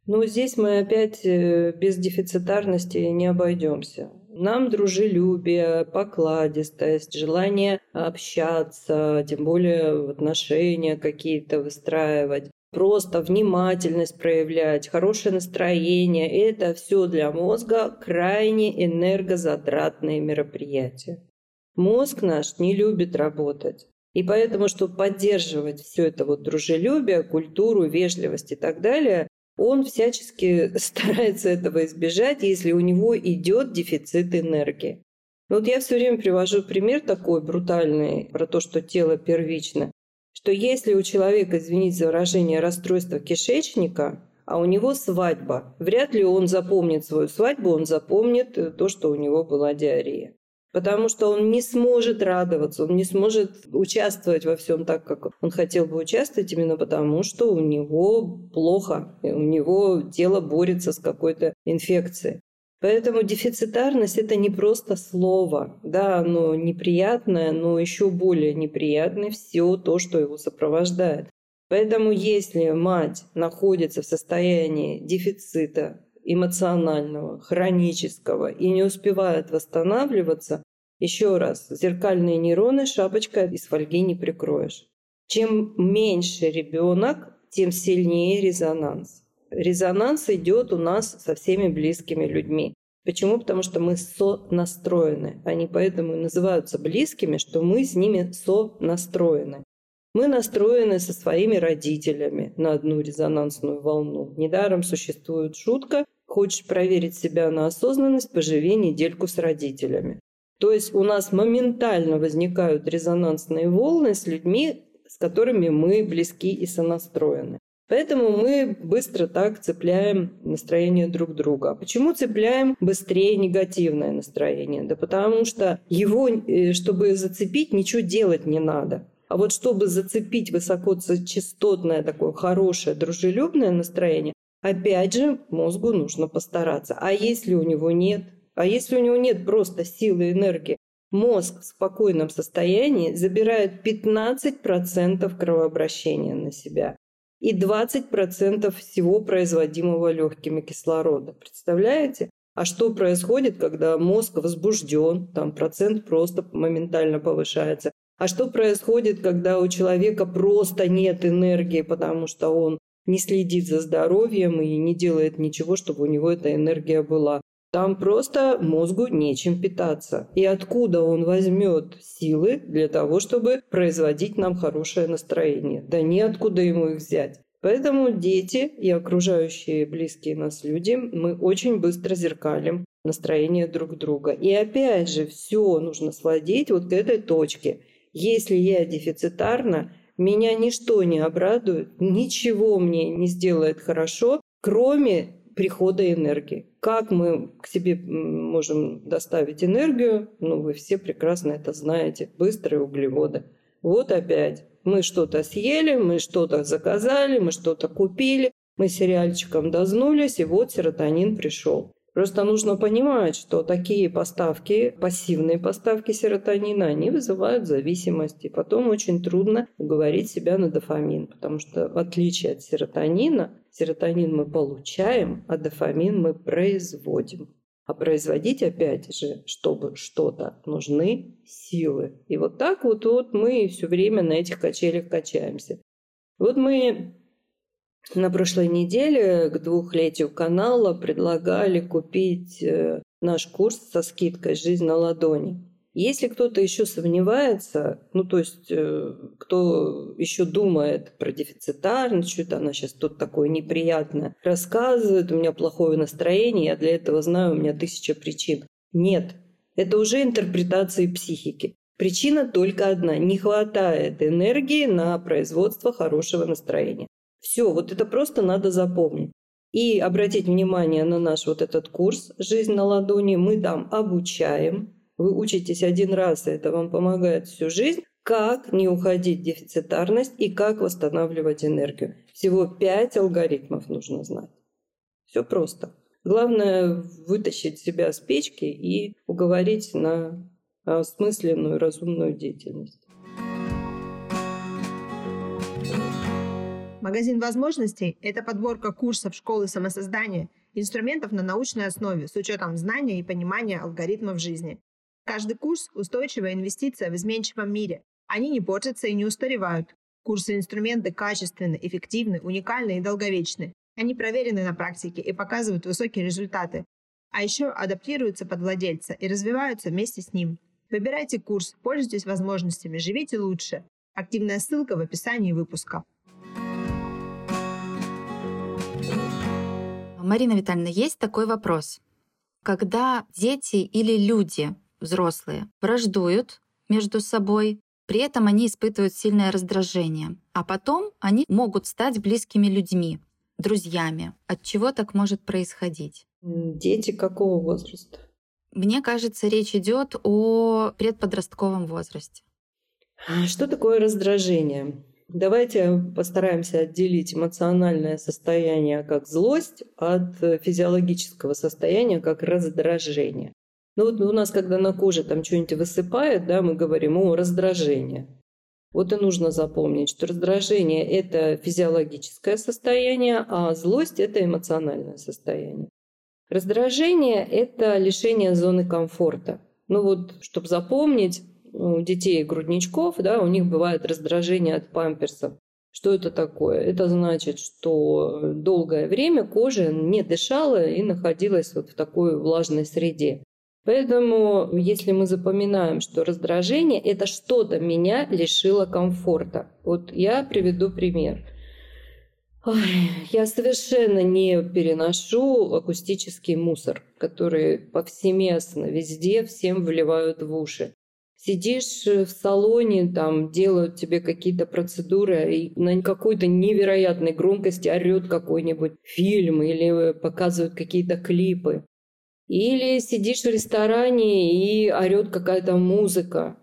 Ну, 0.07 0.25
здесь 0.25 0.57
мы 0.57 0.79
опять 0.79 1.27
э, 1.27 1.75
без 1.77 1.99
дефицитарности 1.99 2.97
не 2.97 3.27
обойдемся. 3.27 4.11
Нам 4.31 4.71
дружелюбие, 4.71 5.85
покладистость, 5.85 7.13
желание 7.13 7.79
общаться, 7.93 9.23
тем 9.29 9.45
более 9.45 10.09
отношения 10.13 10.97
какие-то 10.97 11.61
выстраивать, 11.61 12.51
просто 12.71 13.21
внимательность 13.21 14.17
проявлять, 14.17 14.89
хорошее 14.89 15.35
настроение– 15.35 16.49
это 16.49 16.73
все 16.73 17.07
для 17.07 17.31
мозга 17.33 17.91
крайне 17.91 18.83
энергозатратные 18.83 20.21
мероприятия. 20.21 21.28
Мозг 21.79 22.21
наш 22.21 22.59
не 22.59 22.77
любит 22.77 23.17
работать. 23.17 23.87
И 24.13 24.23
поэтому, 24.23 24.69
чтобы 24.69 24.97
поддерживать 24.97 25.81
все 25.81 26.09
это 26.09 26.27
вот 26.27 26.43
дружелюбие, 26.43 27.23
культуру, 27.23 27.89
вежливость 27.89 28.53
и 28.53 28.57
так 28.57 28.83
далее, 28.83 29.29
он 29.57 29.85
всячески 29.85 30.73
старается 30.77 31.49
этого 31.49 31.87
избежать, 31.87 32.43
если 32.43 32.73
у 32.73 32.81
него 32.81 33.17
идет 33.17 33.73
дефицит 33.73 34.35
энергии. 34.35 35.03
Вот 35.49 35.67
я 35.67 35.81
все 35.81 35.95
время 35.95 36.19
привожу 36.19 36.63
пример 36.63 37.01
такой 37.01 37.41
брутальный 37.41 38.29
про 38.31 38.47
то, 38.47 38.61
что 38.61 38.83
тело 38.83 39.17
первично 39.17 39.91
что 40.39 40.53
если 40.53 40.95
у 40.95 41.03
человека, 41.03 41.59
извините 41.59 41.97
за 41.97 42.07
выражение, 42.07 42.61
расстройство 42.61 43.19
кишечника, 43.19 44.23
а 44.47 44.59
у 44.59 44.67
него 44.67 44.95
свадьба, 44.95 45.75
вряд 45.81 46.15
ли 46.15 46.23
он 46.23 46.47
запомнит 46.47 47.05
свою 47.05 47.27
свадьбу, 47.27 47.71
он 47.71 47.87
запомнит 47.87 48.57
э, 48.57 48.71
то, 48.71 48.89
что 48.89 49.11
у 49.11 49.17
него 49.17 49.43
была 49.43 49.75
диарея. 49.75 50.37
Потому 50.73 51.09
что 51.09 51.29
он 51.31 51.51
не 51.51 51.63
сможет 51.63 52.23
радоваться, 52.23 52.85
он 52.85 52.95
не 52.95 53.05
сможет 53.05 53.67
участвовать 53.73 54.45
во 54.45 54.57
всем 54.57 54.85
так, 54.85 55.05
как 55.05 55.31
он 55.41 55.51
хотел 55.51 55.87
бы 55.87 55.97
участвовать, 55.97 56.53
именно 56.53 56.77
потому 56.77 57.23
что 57.23 57.53
у 57.53 57.61
него 57.61 58.39
плохо, 58.53 59.19
у 59.23 59.41
него 59.41 60.03
тело 60.03 60.41
борется 60.41 60.93
с 60.93 60.99
какой-то 60.99 61.55
инфекцией. 61.65 62.41
Поэтому 62.81 63.23
дефицитарность– 63.23 64.19
это 64.19 64.37
не 64.37 64.51
просто 64.51 64.95
слово. 64.97 65.81
Да, 65.83 66.19
оно 66.19 66.55
неприятное, 66.55 67.51
но 67.51 67.79
еще 67.79 68.09
более 68.11 68.55
неприятное 68.55 69.31
все 69.31 69.77
то, 69.77 69.99
что 69.99 70.21
его 70.21 70.37
сопровождает. 70.37 71.29
Поэтому 71.69 72.13
если 72.13 72.71
мать 72.71 73.25
находится 73.35 74.01
в 74.01 74.07
состоянии 74.07 75.01
дефицита 75.01 76.07
эмоционального, 76.33 77.41
хронического 77.41 78.51
и 78.51 78.69
не 78.69 78.83
успевает 78.83 79.51
восстанавливаться, 79.51 80.63
еще 80.99 81.39
раз, 81.39 81.69
зеркальные 81.71 82.39
нейроны 82.39 82.87
шапочкой 82.87 83.53
из 83.55 83.67
фольги 83.67 84.01
не 84.01 84.15
прикроешь. 84.15 84.87
Чем 85.27 85.75
меньше 85.77 86.51
ребенок, 86.51 87.35
тем 87.51 87.71
сильнее 87.71 88.41
резонанс 88.41 89.23
резонанс 89.51 90.29
идет 90.29 90.73
у 90.73 90.77
нас 90.77 91.23
со 91.23 91.35
всеми 91.35 91.69
близкими 91.69 92.27
людьми. 92.27 92.75
Почему? 93.05 93.39
Потому 93.39 93.63
что 93.63 93.81
мы 93.81 93.97
со-настроены. 93.97 95.41
Они 95.45 95.67
поэтому 95.67 96.15
и 96.15 96.21
называются 96.21 96.79
близкими, 96.79 97.39
что 97.39 97.63
мы 97.63 97.85
с 97.85 97.95
ними 97.95 98.33
со-настроены. 98.33 99.65
Мы 100.15 100.27
настроены 100.27 100.99
со 100.99 101.13
своими 101.13 101.57
родителями 101.57 102.53
на 102.57 102.73
одну 102.73 103.01
резонансную 103.01 103.81
волну. 103.81 104.35
Недаром 104.37 104.83
существует 104.83 105.57
шутка 105.57 106.05
«Хочешь 106.29 106.65
проверить 106.65 107.17
себя 107.17 107.51
на 107.51 107.67
осознанность, 107.67 108.31
поживи 108.31 108.77
недельку 108.77 109.27
с 109.27 109.39
родителями». 109.39 110.21
То 110.61 110.71
есть 110.71 110.95
у 110.95 111.03
нас 111.03 111.33
моментально 111.33 112.19
возникают 112.19 112.87
резонансные 112.87 113.69
волны 113.69 114.15
с 114.15 114.27
людьми, 114.27 114.85
с 115.09 115.17
которыми 115.17 115.69
мы 115.69 116.05
близки 116.05 116.53
и 116.53 116.67
сонастроены. 116.67 117.59
Поэтому 117.89 118.37
мы 118.37 118.77
быстро 118.83 119.27
так 119.27 119.61
цепляем 119.61 120.35
настроение 120.45 121.09
друг 121.09 121.35
друга. 121.35 121.75
Почему 121.75 122.13
цепляем 122.13 122.77
быстрее 122.81 123.37
негативное 123.37 124.13
настроение? 124.13 124.83
Да 124.83 124.95
потому 124.95 125.47
что 125.47 125.81
его, 125.89 126.29
э, 126.29 126.75
чтобы 126.75 127.17
зацепить, 127.17 127.73
ничего 127.73 128.03
делать 128.03 128.45
не 128.45 128.59
надо. 128.61 129.09
А 129.29 129.39
вот 129.39 129.53
чтобы 129.53 129.87
зацепить 129.87 130.51
высокочастотное 130.51 132.03
такое 132.03 132.33
хорошее, 132.33 132.95
дружелюбное 132.95 133.71
настроение, 133.71 134.35
опять 134.61 135.15
же, 135.15 135.41
мозгу 135.51 135.93
нужно 135.93 136.29
постараться. 136.29 136.97
А 137.01 137.13
если 137.13 137.55
у 137.55 137.63
него 137.63 137.91
нет? 137.91 138.25
А 138.55 138.67
если 138.67 138.97
у 138.97 139.03
него 139.03 139.17
нет 139.17 139.45
просто 139.45 139.85
силы, 139.85 140.33
энергии? 140.33 140.77
Мозг 141.11 141.61
в 141.61 141.65
спокойном 141.65 142.29
состоянии 142.29 143.15
забирает 143.15 143.87
15% 143.87 145.39
кровообращения 145.39 146.35
на 146.35 146.53
себя 146.53 146.97
и 147.41 147.57
20% 147.59 148.71
всего 148.77 149.21
производимого 149.21 150.11
легкими 150.11 150.61
кислорода. 150.61 151.33
Представляете? 151.33 152.31
А 152.55 152.65
что 152.65 152.93
происходит, 152.93 153.59
когда 153.59 153.97
мозг 153.97 154.37
возбужден, 154.37 155.29
там 155.29 155.53
процент 155.53 156.05
просто 156.05 156.45
моментально 156.53 157.21
повышается. 157.21 157.93
А 158.19 158.27
что 158.27 158.51
происходит, 158.51 159.21
когда 159.21 159.61
у 159.61 159.69
человека 159.69 160.27
просто 160.27 160.89
нет 160.89 161.25
энергии, 161.25 161.83
потому 161.83 162.27
что 162.27 162.49
он 162.49 162.79
не 163.09 163.19
следит 163.19 163.67
за 163.67 163.81
здоровьем 163.81 164.61
и 164.61 164.77
не 164.77 164.95
делает 164.95 165.39
ничего, 165.39 165.75
чтобы 165.75 166.03
у 166.03 166.07
него 166.07 166.31
эта 166.31 166.55
энергия 166.55 167.03
была. 167.03 167.41
Там 167.71 167.97
просто 167.97 168.59
мозгу 168.61 169.09
нечем 169.09 169.61
питаться. 169.61 170.31
И 170.35 170.45
откуда 170.45 171.03
он 171.03 171.25
возьмет 171.25 171.97
силы 172.01 172.63
для 172.65 172.89
того, 172.89 173.21
чтобы 173.21 173.63
производить 173.71 174.39
нам 174.39 174.55
хорошее 174.55 175.07
настроение? 175.07 175.83
Да 175.83 176.01
неоткуда 176.01 176.63
ему 176.63 176.89
их 176.89 176.99
взять. 176.99 177.41
Поэтому 177.61 178.13
дети 178.13 178.71
и 178.79 178.89
окружающие 178.91 179.85
близкие 179.85 180.37
нас 180.37 180.63
люди, 180.65 180.95
мы 180.95 181.37
очень 181.37 181.81
быстро 181.81 182.15
зеркалим 182.15 182.85
настроение 183.05 183.67
друг 183.67 183.99
друга. 183.99 184.31
И 184.31 184.53
опять 184.53 185.09
же, 185.09 185.27
все 185.27 185.81
нужно 185.81 186.13
сводить 186.13 186.71
вот 186.71 186.89
к 186.89 186.93
этой 186.93 187.19
точке. 187.19 187.81
Если 188.13 188.55
я 188.55 188.85
дефицитарна, 188.85 189.93
меня 190.19 190.55
ничто 190.55 191.03
не 191.05 191.21
обрадует, 191.21 192.01
ничего 192.01 192.79
мне 192.79 193.09
не 193.09 193.29
сделает 193.29 193.81
хорошо, 193.81 194.41
кроме 194.61 195.39
прихода 195.55 196.13
энергии. 196.13 196.67
Как 196.81 197.11
мы 197.11 197.49
к 197.61 197.67
себе 197.67 197.97
можем 197.97 199.09
доставить 199.09 199.65
энергию? 199.65 200.29
Ну, 200.39 200.61
вы 200.61 200.73
все 200.73 200.99
прекрасно 200.99 201.53
это 201.53 201.73
знаете. 201.73 202.31
Быстрые 202.39 202.81
углеводы. 202.81 203.45
Вот 203.83 204.13
опять. 204.13 204.65
Мы 204.85 205.03
что-то 205.03 205.43
съели, 205.43 205.97
мы 205.97 206.19
что-то 206.19 206.63
заказали, 206.65 207.39
мы 207.39 207.51
что-то 207.51 207.89
купили, 207.89 208.53
мы 208.77 208.89
сериальчиком 208.89 209.71
дознулись, 209.71 210.39
и 210.39 210.45
вот 210.45 210.71
серотонин 210.71 211.37
пришел. 211.37 211.93
Просто 212.15 212.45
нужно 212.45 212.77
понимать, 212.77 213.37
что 213.37 213.63
такие 213.63 214.11
поставки, 214.11 214.91
пассивные 215.01 215.59
поставки 215.59 216.13
серотонина, 216.13 216.87
они 216.87 217.11
вызывают 217.11 217.67
зависимость. 217.67 218.45
И 218.45 218.49
потом 218.49 218.89
очень 218.89 219.23
трудно 219.23 219.69
уговорить 219.79 220.31
себя 220.31 220.59
на 220.59 220.71
дофамин, 220.71 221.29
потому 221.29 221.59
что 221.59 221.89
в 221.89 221.99
отличие 221.99 222.53
от 222.53 222.63
серотонина, 222.63 223.53
серотонин 223.71 224.35
мы 224.35 224.51
получаем, 224.51 225.45
а 225.49 225.57
дофамин 225.57 226.21
мы 226.21 226.35
производим. 226.35 227.55
А 227.85 227.95
производить 227.95 228.63
опять 228.63 229.15
же, 229.15 229.43
чтобы 229.47 229.97
что-то, 229.97 230.61
нужны 230.67 231.39
силы. 231.47 232.23
И 232.27 232.37
вот 232.37 232.59
так 232.59 232.85
вот, 232.85 233.07
вот 233.07 233.33
мы 233.33 233.69
все 233.69 233.87
время 233.87 234.23
на 234.23 234.35
этих 234.35 234.61
качелях 234.61 235.09
качаемся. 235.09 235.81
Вот 236.39 236.57
мы 236.57 237.18
на 238.15 238.31
прошлой 238.31 238.69
неделе 238.69 239.51
к 239.51 239.59
двухлетию 239.59 240.31
канала 240.31 240.95
предлагали 240.95 241.81
купить 241.81 242.63
э, 242.63 243.03
наш 243.21 243.47
курс 243.47 243.77
со 243.91 244.03
скидкой 244.03 244.55
«Жизнь 244.55 244.85
на 244.85 244.97
ладони». 244.97 245.65
Если 245.95 246.29
кто-то 246.29 246.61
еще 246.61 246.87
сомневается, 246.87 248.07
ну 248.13 248.23
то 248.23 248.39
есть 248.39 248.71
э, 248.71 249.15
кто 249.39 250.15
еще 250.17 250.45
думает 250.45 251.19
про 251.19 251.33
дефицитарность, 251.33 252.31
что-то 252.31 252.59
она 252.59 252.73
сейчас 252.73 252.93
тут 252.93 253.19
такое 253.19 253.49
неприятное 253.49 254.37
рассказывает, 254.45 255.33
у 255.33 255.37
меня 255.37 255.53
плохое 255.53 255.99
настроение, 255.99 256.67
я 256.67 256.77
для 256.77 256.95
этого 256.95 257.21
знаю, 257.21 257.53
у 257.53 257.57
меня 257.57 257.73
тысяча 257.73 258.15
причин. 258.15 258.65
Нет, 258.93 259.35
это 259.75 259.99
уже 259.99 260.23
интерпретации 260.23 261.07
психики. 261.09 261.75
Причина 261.97 262.47
только 262.47 262.89
одна– 262.89 263.17
не 263.19 263.39
хватает 263.39 264.23
энергии 264.23 264.87
на 264.87 265.19
производство 265.19 265.93
хорошего 265.93 266.45
настроения. 266.45 267.09
Все, 267.41 267.73
вот 267.73 267.93
это 267.93 268.05
просто 268.05 268.43
надо 268.43 268.71
запомнить. 268.71 269.33
И 269.73 269.99
обратить 269.99 270.47
внимание 270.47 271.05
на 271.05 271.19
наш 271.19 271.47
вот 271.47 271.63
этот 271.63 271.89
курс 271.89 272.33
«Жизнь 272.39 272.73
на 272.73 272.85
ладони». 272.85 273.37
Мы 273.37 273.61
там 273.61 273.89
обучаем. 273.93 274.95
Вы 275.19 275.37
учитесь 275.37 275.83
один 275.83 276.15
раз, 276.15 276.47
и 276.47 276.53
это 276.53 276.73
вам 276.73 276.91
помогает 276.91 277.47
всю 277.49 277.69
жизнь. 277.69 278.03
Как 278.23 278.73
не 278.73 278.89
уходить 278.89 279.41
в 279.41 279.43
дефицитарность 279.43 280.35
и 280.39 280.53
как 280.53 280.81
восстанавливать 280.81 281.65
энергию. 281.65 282.17
Всего 282.33 282.67
пять 282.67 283.17
алгоритмов 283.17 283.89
нужно 283.89 284.23
знать. 284.25 284.51
Все 285.27 285.45
просто. 285.45 285.95
Главное 286.25 287.03
вытащить 287.27 287.79
себя 287.79 288.13
с 288.13 288.21
печки 288.21 288.65
и 288.65 289.17
уговорить 289.27 289.95
на 289.95 290.51
осмысленную, 290.85 291.79
разумную 291.79 292.35
деятельность. 292.35 293.08
Магазин 297.01 297.39
возможностей– 297.39 298.19
это 298.23 298.43
подборка 298.43 298.93
курсов 298.93 299.33
школы 299.33 299.69
самосоздания 299.69 300.49
инструментов 300.75 301.31
на 301.31 301.45
научной 301.45 301.87
основе 301.87 302.27
с 302.27 302.35
учетом 302.35 302.77
знания 302.77 303.21
и 303.21 303.23
понимания 303.23 303.79
алгоритмов 303.79 304.41
жизни. 304.41 304.81
Каждый 305.25 305.57
курс– 305.57 305.91
устойчивая 305.95 306.55
инвестиция 306.55 307.11
в 307.11 307.15
изменчивом 307.15 307.73
мире. 307.73 308.03
Они 308.27 308.51
не 308.51 308.61
портятся 308.61 309.07
и 309.07 309.15
не 309.15 309.25
устаревают. 309.25 309.95
Курсы 310.25 310.55
и 310.55 310.57
инструменты 310.57 311.13
качественны, 311.13 311.79
эффективны, 311.81 312.41
уникальны 312.41 312.99
и 312.99 313.01
долговечны. 313.01 313.73
Они 313.97 314.17
проверены 314.17 314.65
на 314.65 314.75
практике 314.75 315.23
и 315.23 315.33
показывают 315.33 315.87
высокие 315.87 316.25
результаты. 316.25 316.85
А 317.31 317.45
еще 317.45 317.69
адаптируются 317.69 318.45
под 318.45 318.59
владельца 318.59 319.13
и 319.13 319.29
развиваются 319.29 319.91
вместе 319.91 320.21
с 320.21 320.33
ним. 320.33 320.59
Выбирайте 320.91 321.39
курс, 321.39 321.77
пользуйтесь 321.83 322.27
возможностями, 322.27 322.99
живите 322.99 323.39
лучше. 323.39 323.85
Активная 324.15 324.59
ссылка 324.59 324.97
в 324.97 325.01
описании 325.01 325.53
выпуска. 325.53 326.03
Марина 330.29 330.53
Витальевна, 330.53 330.89
есть 330.89 331.19
такой 331.19 331.47
вопрос. 331.47 332.01
Когда 332.63 333.25
дети 333.35 333.77
или 333.77 334.19
люди, 334.19 334.75
взрослые, 335.01 335.71
враждуют 335.81 336.61
между 336.91 337.21
собой, 337.21 337.81
при 338.05 338.21
этом 338.21 338.47
они 338.47 338.67
испытывают 338.67 339.15
сильное 339.15 339.51
раздражение, 339.51 340.37
а 340.53 340.65
потом 340.65 341.13
они 341.19 341.47
могут 341.49 341.87
стать 341.87 342.19
близкими 342.19 342.67
людьми, 342.67 343.21
друзьями. 343.57 344.35
От 344.47 344.63
чего 344.63 344.93
так 344.93 345.15
может 345.15 345.41
происходить? 345.41 346.27
Дети 346.43 347.13
какого 347.13 347.59
возраста? 347.59 348.19
Мне 348.73 349.01
кажется, 349.01 349.49
речь 349.49 349.75
идет 349.75 350.15
о 350.25 350.93
предподростковом 350.99 351.87
возрасте. 351.87 352.43
А 353.27 353.47
что 353.47 353.67
такое 353.67 353.99
раздражение? 353.99 355.03
Давайте 355.29 356.03
постараемся 356.17 356.81
отделить 356.81 357.35
эмоциональное 357.35 358.17
состояние 358.17 359.03
как 359.03 359.27
злость 359.27 359.85
от 359.97 360.37
физиологического 360.39 361.53
состояния 361.53 362.19
как 362.21 362.43
раздражение. 362.43 363.53
Ну 363.97 364.05
вот 364.05 364.21
у 364.21 364.33
нас, 364.33 364.51
когда 364.51 364.79
на 364.79 364.95
коже 364.95 365.25
там 365.25 365.45
что-нибудь 365.45 365.75
высыпает, 365.75 366.47
да, 366.47 366.63
мы 366.63 366.75
говорим 366.75 367.19
о 367.19 367.37
раздражении. 367.37 368.27
Вот 368.93 369.13
и 369.13 369.17
нужно 369.17 369.51
запомнить, 369.51 370.09
что 370.09 370.27
раздражение– 370.27 371.07
это 371.11 371.57
физиологическое 371.57 372.57
состояние, 372.57 373.45
а 373.49 373.75
злость– 373.75 374.19
это 374.21 374.43
эмоциональное 374.43 375.19
состояние. 375.19 375.91
Раздражение– 376.49 377.47
это 377.51 377.99
лишение 377.99 378.55
зоны 378.55 378.89
комфорта. 378.89 379.61
Ну 379.89 380.03
вот, 380.03 380.37
чтобы 380.41 380.69
запомнить, 380.69 381.43
у 381.73 382.01
детей 382.01 382.45
грудничков, 382.45 383.17
да, 383.19 383.41
у 383.41 383.47
них 383.47 383.67
бывает 383.67 384.07
раздражение 384.07 384.77
от 384.77 384.91
памперсов. 384.91 385.55
Что 385.91 386.15
это 386.15 386.31
такое? 386.31 386.81
Это 386.81 387.09
значит, 387.09 387.59
что 387.59 388.53
долгое 388.55 389.09
время 389.09 389.45
кожа 389.45 389.93
не 389.93 390.23
дышала 390.23 390.87
и 390.87 391.03
находилась 391.03 391.75
вот 391.75 391.91
в 391.91 391.95
такой 391.95 392.39
влажной 392.39 392.85
среде. 392.85 393.43
Поэтому, 393.85 394.69
если 394.77 395.13
мы 395.13 395.27
запоминаем, 395.27 396.01
что 396.01 396.23
раздражение– 396.23 397.01
это 397.05 397.27
что-то 397.27 397.81
меня 397.81 398.27
лишило 398.27 398.85
комфорта. 398.85 399.73
Вот 399.83 400.13
я 400.13 400.45
приведу 400.45 400.91
пример. 400.91 401.43
Ой, 402.67 403.11
я 403.33 403.47
совершенно 403.47 404.23
не 404.23 404.63
переношу 404.63 405.73
акустический 405.73 406.55
мусор, 406.55 407.03
который 407.17 407.79
повсеместно 407.79 408.85
везде 408.85 409.43
всем 409.45 409.85
вливают 409.85 410.43
в 410.43 410.55
уши. 410.55 410.93
Сидишь 411.41 412.05
э, 412.09 412.25
в 412.25 412.31
салоне, 412.31 413.13
там 413.13 413.53
делают 413.53 413.95
тебе 413.95 414.21
какие-то 414.21 414.67
процедуры, 414.67 415.55
и 415.55 415.81
на 415.81 416.03
какой-то 416.03 416.49
невероятной 416.49 417.31
громкости 417.31 417.89
орет 417.89 418.27
какой-нибудь 418.27 418.95
фильм 419.05 419.63
или 419.63 420.13
показывают 420.15 420.75
какие-то 420.75 421.17
клипы. 421.17 421.85
Или 422.49 422.99
сидишь 422.99 423.43
в 423.43 423.47
ресторане 423.47 424.53
и 424.53 424.91
орет 424.91 425.29
какая-то 425.29 425.77
музыка. 425.77 426.57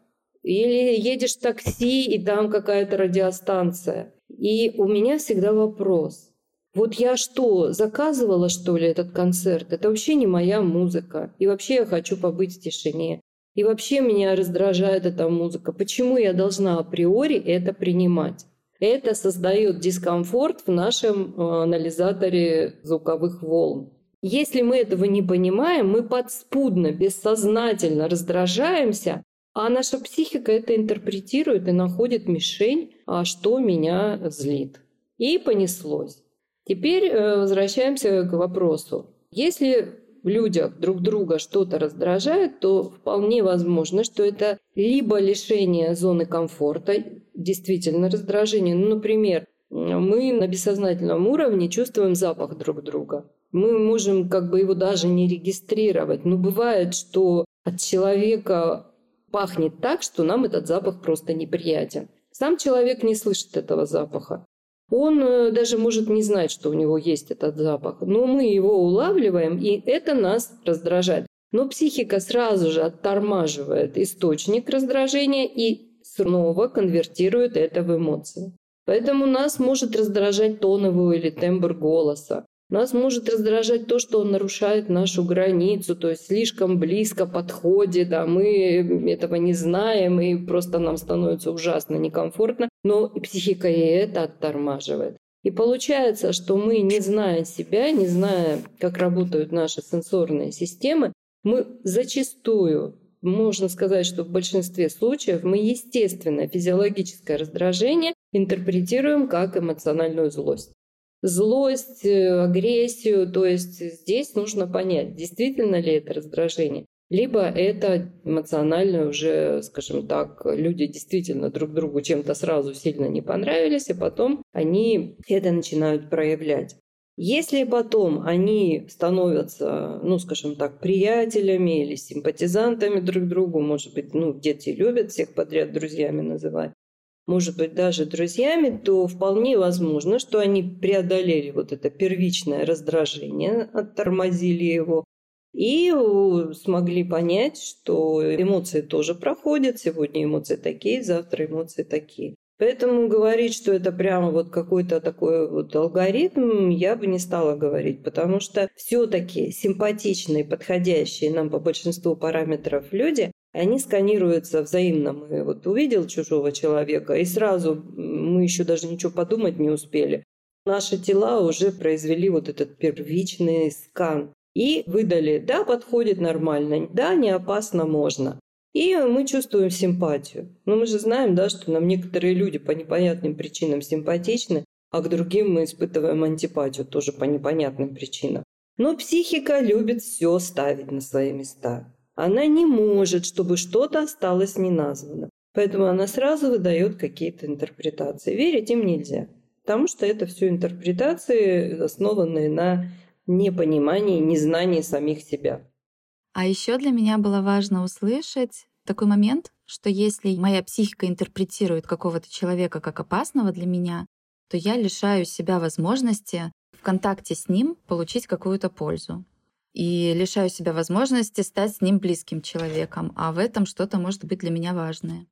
Или 0.43 0.99
едешь 0.99 1.37
в 1.37 1.39
такси, 1.39 2.03
и 2.13 2.21
там 2.21 2.51
какая-то 2.51 2.97
радиостанция. 2.97 4.13
И 4.27 4.73
у 4.77 4.87
меня 4.87 5.19
всегда 5.19 5.53
вопрос. 5.53 6.31
Вот 6.73 6.95
я 6.95 7.15
что, 7.15 7.71
заказывала, 7.71 8.49
что 8.49 8.75
ли, 8.75 8.87
этот 8.87 9.11
концерт? 9.11 9.71
Это 9.71 9.87
вообще 9.87 10.15
не 10.15 10.27
моя 10.27 10.61
музыка. 10.61 11.33
И 11.39 11.47
вообще 11.47 11.75
я 11.75 11.85
хочу 11.85 12.17
побыть 12.17 12.57
в 12.57 12.61
тишине. 12.61 13.21
И 13.55 13.63
вообще 13.63 14.01
меня 14.01 14.35
раздражает 14.35 15.05
эта 15.05 15.29
музыка. 15.29 15.71
Почему 15.71 16.17
я 16.17 16.33
должна 16.33 16.77
априори 16.77 17.37
это 17.37 17.73
принимать? 17.73 18.45
Это 18.79 19.15
создает 19.15 19.79
дискомфорт 19.79 20.61
в 20.67 20.71
нашем 20.71 21.33
э, 21.33 21.63
анализаторе 21.63 22.75
звуковых 22.83 23.41
волн. 23.41 23.93
Если 24.21 24.61
мы 24.61 24.77
этого 24.77 25.05
не 25.05 25.21
понимаем, 25.21 25.89
мы 25.89 26.03
подспудно, 26.03 26.91
бессознательно 26.91 28.09
раздражаемся, 28.09 29.23
а 29.53 29.69
наша 29.69 29.99
психика 29.99 30.51
это 30.51 30.75
интерпретирует 30.75 31.67
и 31.69 31.71
находит 31.71 32.27
мишень, 32.27 32.95
а 33.05 33.23
что 33.23 33.59
меня 33.59 34.19
злит. 34.29 34.81
И 35.17 35.37
понеслось. 35.37 36.21
Теперь 36.65 37.05
э, 37.05 37.37
возвращаемся 37.37 38.23
к 38.23 38.33
вопросу. 38.33 39.15
Если 39.31 40.04
в 40.25 40.27
людях 40.27 40.79
друг 40.79 41.01
друга 41.01 41.37
что-то 41.37 41.77
раздражает, 41.77 42.59
то 42.59 42.83
вполне 42.83 43.43
возможно, 43.43 44.03
что 44.03 44.23
это 44.23 44.57
либо 44.73 45.19
лишение 45.19 45.93
зоны 45.93 46.25
комфорта, 46.25 46.95
действительно 47.35 48.09
раздражение. 48.09 48.73
Ну, 48.73 48.95
например, 48.95 49.45
мы 49.69 50.33
на 50.33 50.47
бессознательном 50.47 51.27
уровне 51.27 51.69
чувствуем 51.69 52.15
запах 52.15 52.57
друг 52.57 52.81
друга. 52.81 53.29
Мы 53.51 53.77
можем 53.77 54.27
как 54.27 54.49
бы 54.49 54.59
его 54.61 54.73
даже 54.73 55.07
не 55.07 55.27
регистрировать. 55.27 56.25
Но 56.25 56.37
бывает, 56.37 56.95
что 56.95 57.45
от 57.63 57.79
человека 57.79 58.87
пахнет 59.29 59.79
так, 59.79 60.01
что 60.01 60.23
нам 60.23 60.43
этот 60.43 60.65
запах 60.65 61.03
просто 61.03 61.35
неприятен. 61.35 62.09
Сам 62.31 62.57
человек 62.57 63.03
не 63.03 63.13
слышит 63.13 63.55
этого 63.57 63.85
запаха. 63.85 64.43
Он 64.91 65.19
э, 65.21 65.51
даже 65.51 65.77
может 65.77 66.09
не 66.09 66.21
знать, 66.21 66.51
что 66.51 66.69
у 66.69 66.73
него 66.73 66.97
есть 66.97 67.31
этот 67.31 67.57
запах, 67.57 68.01
но 68.01 68.25
мы 68.25 68.45
его 68.45 68.77
улавливаем, 68.77 69.57
и 69.57 69.81
это 69.85 70.13
нас 70.13 70.51
раздражает. 70.63 71.25
Но 71.51 71.67
психика 71.67 72.19
сразу 72.19 72.69
же 72.69 72.81
оттормаживает 72.81 73.97
источник 73.97 74.69
раздражения 74.69 75.45
и 75.45 76.01
снова 76.03 76.67
конвертирует 76.67 77.57
это 77.57 77.81
в 77.81 77.95
эмоции. 77.95 78.55
Поэтому 78.85 79.25
нас 79.25 79.57
может 79.57 79.95
раздражать 79.95 80.59
тон 80.59 80.85
его 80.85 81.13
или 81.13 81.29
тембр 81.29 81.73
голоса. 81.73 82.45
Нас 82.69 82.93
может 82.93 83.29
раздражать 83.29 83.85
то, 83.85 83.99
что 83.99 84.19
он 84.21 84.31
нарушает 84.31 84.89
нашу 84.89 85.23
границу, 85.23 85.95
то 85.95 86.09
есть 86.09 86.25
слишком 86.25 86.79
близко 86.79 87.27
подходит, 87.27 88.11
а 88.11 88.25
мы 88.25 89.07
этого 89.07 89.35
не 89.35 89.53
знаем, 89.53 90.19
и 90.19 90.35
просто 90.35 90.79
нам 90.79 90.97
становится 90.97 91.51
ужасно 91.51 91.95
некомфортно, 91.97 92.67
но 92.83 93.05
и 93.05 93.19
психика 93.19 93.69
и 93.69 93.79
это 93.79 94.23
оттормаживает. 94.23 95.17
И 95.43 95.51
получается, 95.51 96.33
что 96.33 96.57
мы, 96.57 96.79
не 96.79 97.01
зная 97.01 97.45
себя, 97.45 97.91
не 97.91 98.07
зная, 98.07 98.61
как 98.79 98.97
работают 98.97 99.51
наши 99.51 99.83
сенсорные 99.83 100.51
системы, 100.51 101.13
мы 101.43 101.67
зачастую, 101.83 102.95
можно 103.21 103.69
сказать, 103.69 104.07
что 104.07 104.23
в 104.23 104.29
большинстве 104.29 104.89
случаев 104.89 105.43
мы 105.43 105.57
естественное 105.57 106.47
физиологическое 106.47 107.37
раздражение 107.37 108.15
интерпретируем 108.31 109.27
как 109.27 109.55
эмоциональную 109.55 110.31
злость 110.31 110.71
злость, 111.21 112.05
э, 112.05 112.43
агрессию. 112.43 113.31
То 113.31 113.45
есть 113.45 113.79
здесь 113.79 114.35
нужно 114.35 114.67
понять, 114.67 115.15
действительно 115.15 115.79
ли 115.79 115.93
это 115.93 116.13
раздражение. 116.13 116.85
Либо 117.09 117.41
это 117.41 118.11
эмоционально 118.23 119.07
уже, 119.07 119.61
скажем 119.61 120.07
так, 120.07 120.41
люди 120.45 120.87
действительно 120.87 121.51
друг 121.51 121.71
другу 121.71 122.01
чем-то 122.01 122.33
сразу 122.33 122.73
сильно 122.73 123.05
не 123.05 123.21
понравились, 123.21 123.89
и 123.89 123.93
потом 123.93 124.41
они 124.53 125.15
это 125.27 125.51
начинают 125.51 126.09
проявлять. 126.09 126.75
Если 127.17 127.63
потом 127.63 128.23
они 128.25 128.87
становятся, 128.89 130.01
ну, 130.03 130.19
скажем 130.19 130.55
так, 130.55 130.81
приятелями 130.81 131.85
или 131.85 131.95
симпатизантами 131.95 132.99
друг 132.99 133.27
другу, 133.27 133.61
может 133.61 133.93
быть, 133.93 134.13
ну, 134.13 134.33
дети 134.37 134.69
любят 134.69 135.11
всех 135.11 135.33
подряд 135.33 135.71
друзьями 135.71 136.21
называть, 136.21 136.73
может 137.27 137.57
быть, 137.57 137.73
даже 137.73 138.05
друзьями, 138.05 138.79
то 138.83 139.07
вполне 139.07 139.57
возможно, 139.57 140.19
что 140.19 140.39
они 140.39 140.63
преодолели 140.63 141.51
вот 141.51 141.71
это 141.71 141.89
первичное 141.89 142.65
раздражение, 142.65 143.69
оттормозили 143.73 144.63
его 144.63 145.03
и 145.53 145.91
смогли 146.53 147.03
понять, 147.03 147.61
что 147.61 148.21
эмоции 148.23 148.81
тоже 148.81 149.15
проходят. 149.15 149.79
Сегодня 149.79 150.25
эмоции 150.25 150.57
такие, 150.57 151.01
завтра 151.01 151.45
эмоции 151.45 151.83
такие. 151.83 152.35
Поэтому 152.57 153.09
говорить, 153.09 153.53
что 153.53 153.73
это 153.73 153.91
прямо 153.91 154.31
вот 154.31 154.49
какой-то 154.49 155.01
такой 155.01 155.49
вот 155.49 155.75
алгоритм, 155.75 156.69
я 156.69 156.95
бы 156.95 157.05
не 157.05 157.19
стала 157.19 157.57
говорить, 157.57 158.01
потому 158.01 158.39
что 158.39 158.69
все-таки 158.75 159.51
симпатичные, 159.51 160.45
подходящие 160.45 161.31
нам 161.31 161.49
по 161.49 161.59
большинству 161.59 162.15
параметров 162.15 162.85
люди, 162.91 163.31
они 163.55 163.79
сканируются 163.79 164.61
взаимно. 164.61 165.13
Мы 165.13 165.43
вот 165.43 165.65
увидел 165.65 166.05
чужого 166.07 166.51
человека, 166.51 167.13
и 167.13 167.25
сразу 167.25 167.75
мы 167.95 168.43
еще 168.43 168.65
даже 168.65 168.87
ничего 168.87 169.11
подумать 169.11 169.57
не 169.57 169.69
успели. 169.69 170.23
наши 170.65 170.97
тела 170.97 171.39
уже 171.39 171.71
произвели 171.71 172.27
вот 172.29 172.49
этот 172.49 172.77
первичный 172.77 173.71
скан 173.71 174.33
и 174.55 174.83
выдали, 174.87 175.37
да, 175.37 175.63
подходит 175.63 176.19
нормально, 176.19 176.89
да, 176.91 177.15
не 177.15 177.29
опасно, 177.29 177.85
можно. 177.85 178.39
И 178.73 178.93
мы 178.95 179.25
чувствуем 179.25 179.69
симпатию. 179.69 180.53
Но 180.65 180.75
мы 180.75 180.85
же 180.85 180.99
знаем, 180.99 181.33
да, 181.33 181.47
что 181.47 181.71
нам 181.71 181.87
некоторые 181.87 182.33
люди 182.33 182.57
по 182.57 182.71
непонятным 182.71 183.35
причинам 183.35 183.81
симпатичны, 183.81 184.65
а 184.91 185.01
к 185.01 185.09
другим 185.09 185.53
мы 185.53 185.63
испытываем 185.63 186.23
антипатию 186.23 186.85
тоже 186.85 187.13
по 187.13 187.23
непонятным 187.23 187.95
причинам. 187.95 188.43
Но 188.77 188.97
психика 188.97 189.61
любит 189.61 190.01
все 190.01 190.37
ставить 190.39 190.91
на 190.91 190.99
свои 190.99 191.31
места. 191.31 191.94
Она 192.15 192.45
не 192.45 192.65
может, 192.65 193.25
чтобы 193.25 193.57
что-то 193.57 194.03
осталось 194.03 194.57
неназванным. 194.57 195.29
Поэтому 195.53 195.85
она 195.85 196.07
сразу 196.07 196.49
выдает 196.49 196.97
какие-то 196.97 197.45
интерпретации. 197.45 198.35
Верить 198.35 198.69
им 198.69 198.85
нельзя. 198.85 199.27
Потому 199.63 199.87
что 199.87 200.05
это 200.05 200.25
все 200.25 200.49
интерпретации, 200.49 201.79
основанные 201.79 202.49
на 202.49 202.91
непонимании, 203.27 204.19
незнании 204.19 204.81
самих 204.81 205.21
себя. 205.21 205.61
А 206.33 206.45
еще 206.45 206.77
для 206.77 206.91
меня 206.91 207.17
было 207.17 207.41
важно 207.41 207.83
услышать 207.83 208.67
такой 208.85 209.07
момент, 209.07 209.51
что 209.65 209.89
если 209.89 210.35
моя 210.37 210.61
психика 210.61 211.07
интерпретирует 211.07 211.87
какого-то 211.87 212.31
человека 212.31 212.79
как 212.79 212.99
опасного 212.99 213.51
для 213.51 213.65
меня, 213.65 214.05
то 214.49 214.57
я 214.57 214.77
лишаю 214.77 215.25
себя 215.25 215.59
возможности 215.59 216.51
в 216.77 216.81
контакте 216.81 217.33
с 217.33 217.49
ним 217.49 217.77
получить 217.87 218.27
какую-то 218.27 218.69
пользу. 218.69 219.25
И 219.75 220.13
лишаю 220.13 220.49
себя 220.49 220.71
возможности 220.71 221.41
стать 221.41 221.75
с 221.75 221.81
ним 221.81 221.99
близким 221.99 222.41
человеком, 222.41 223.11
а 223.17 223.33
в 223.33 223.37
этом 223.37 223.65
что-то 223.65 223.97
может 223.97 224.23
быть 224.23 224.39
для 224.39 224.49
меня 224.49 224.73
важное. 224.73 225.27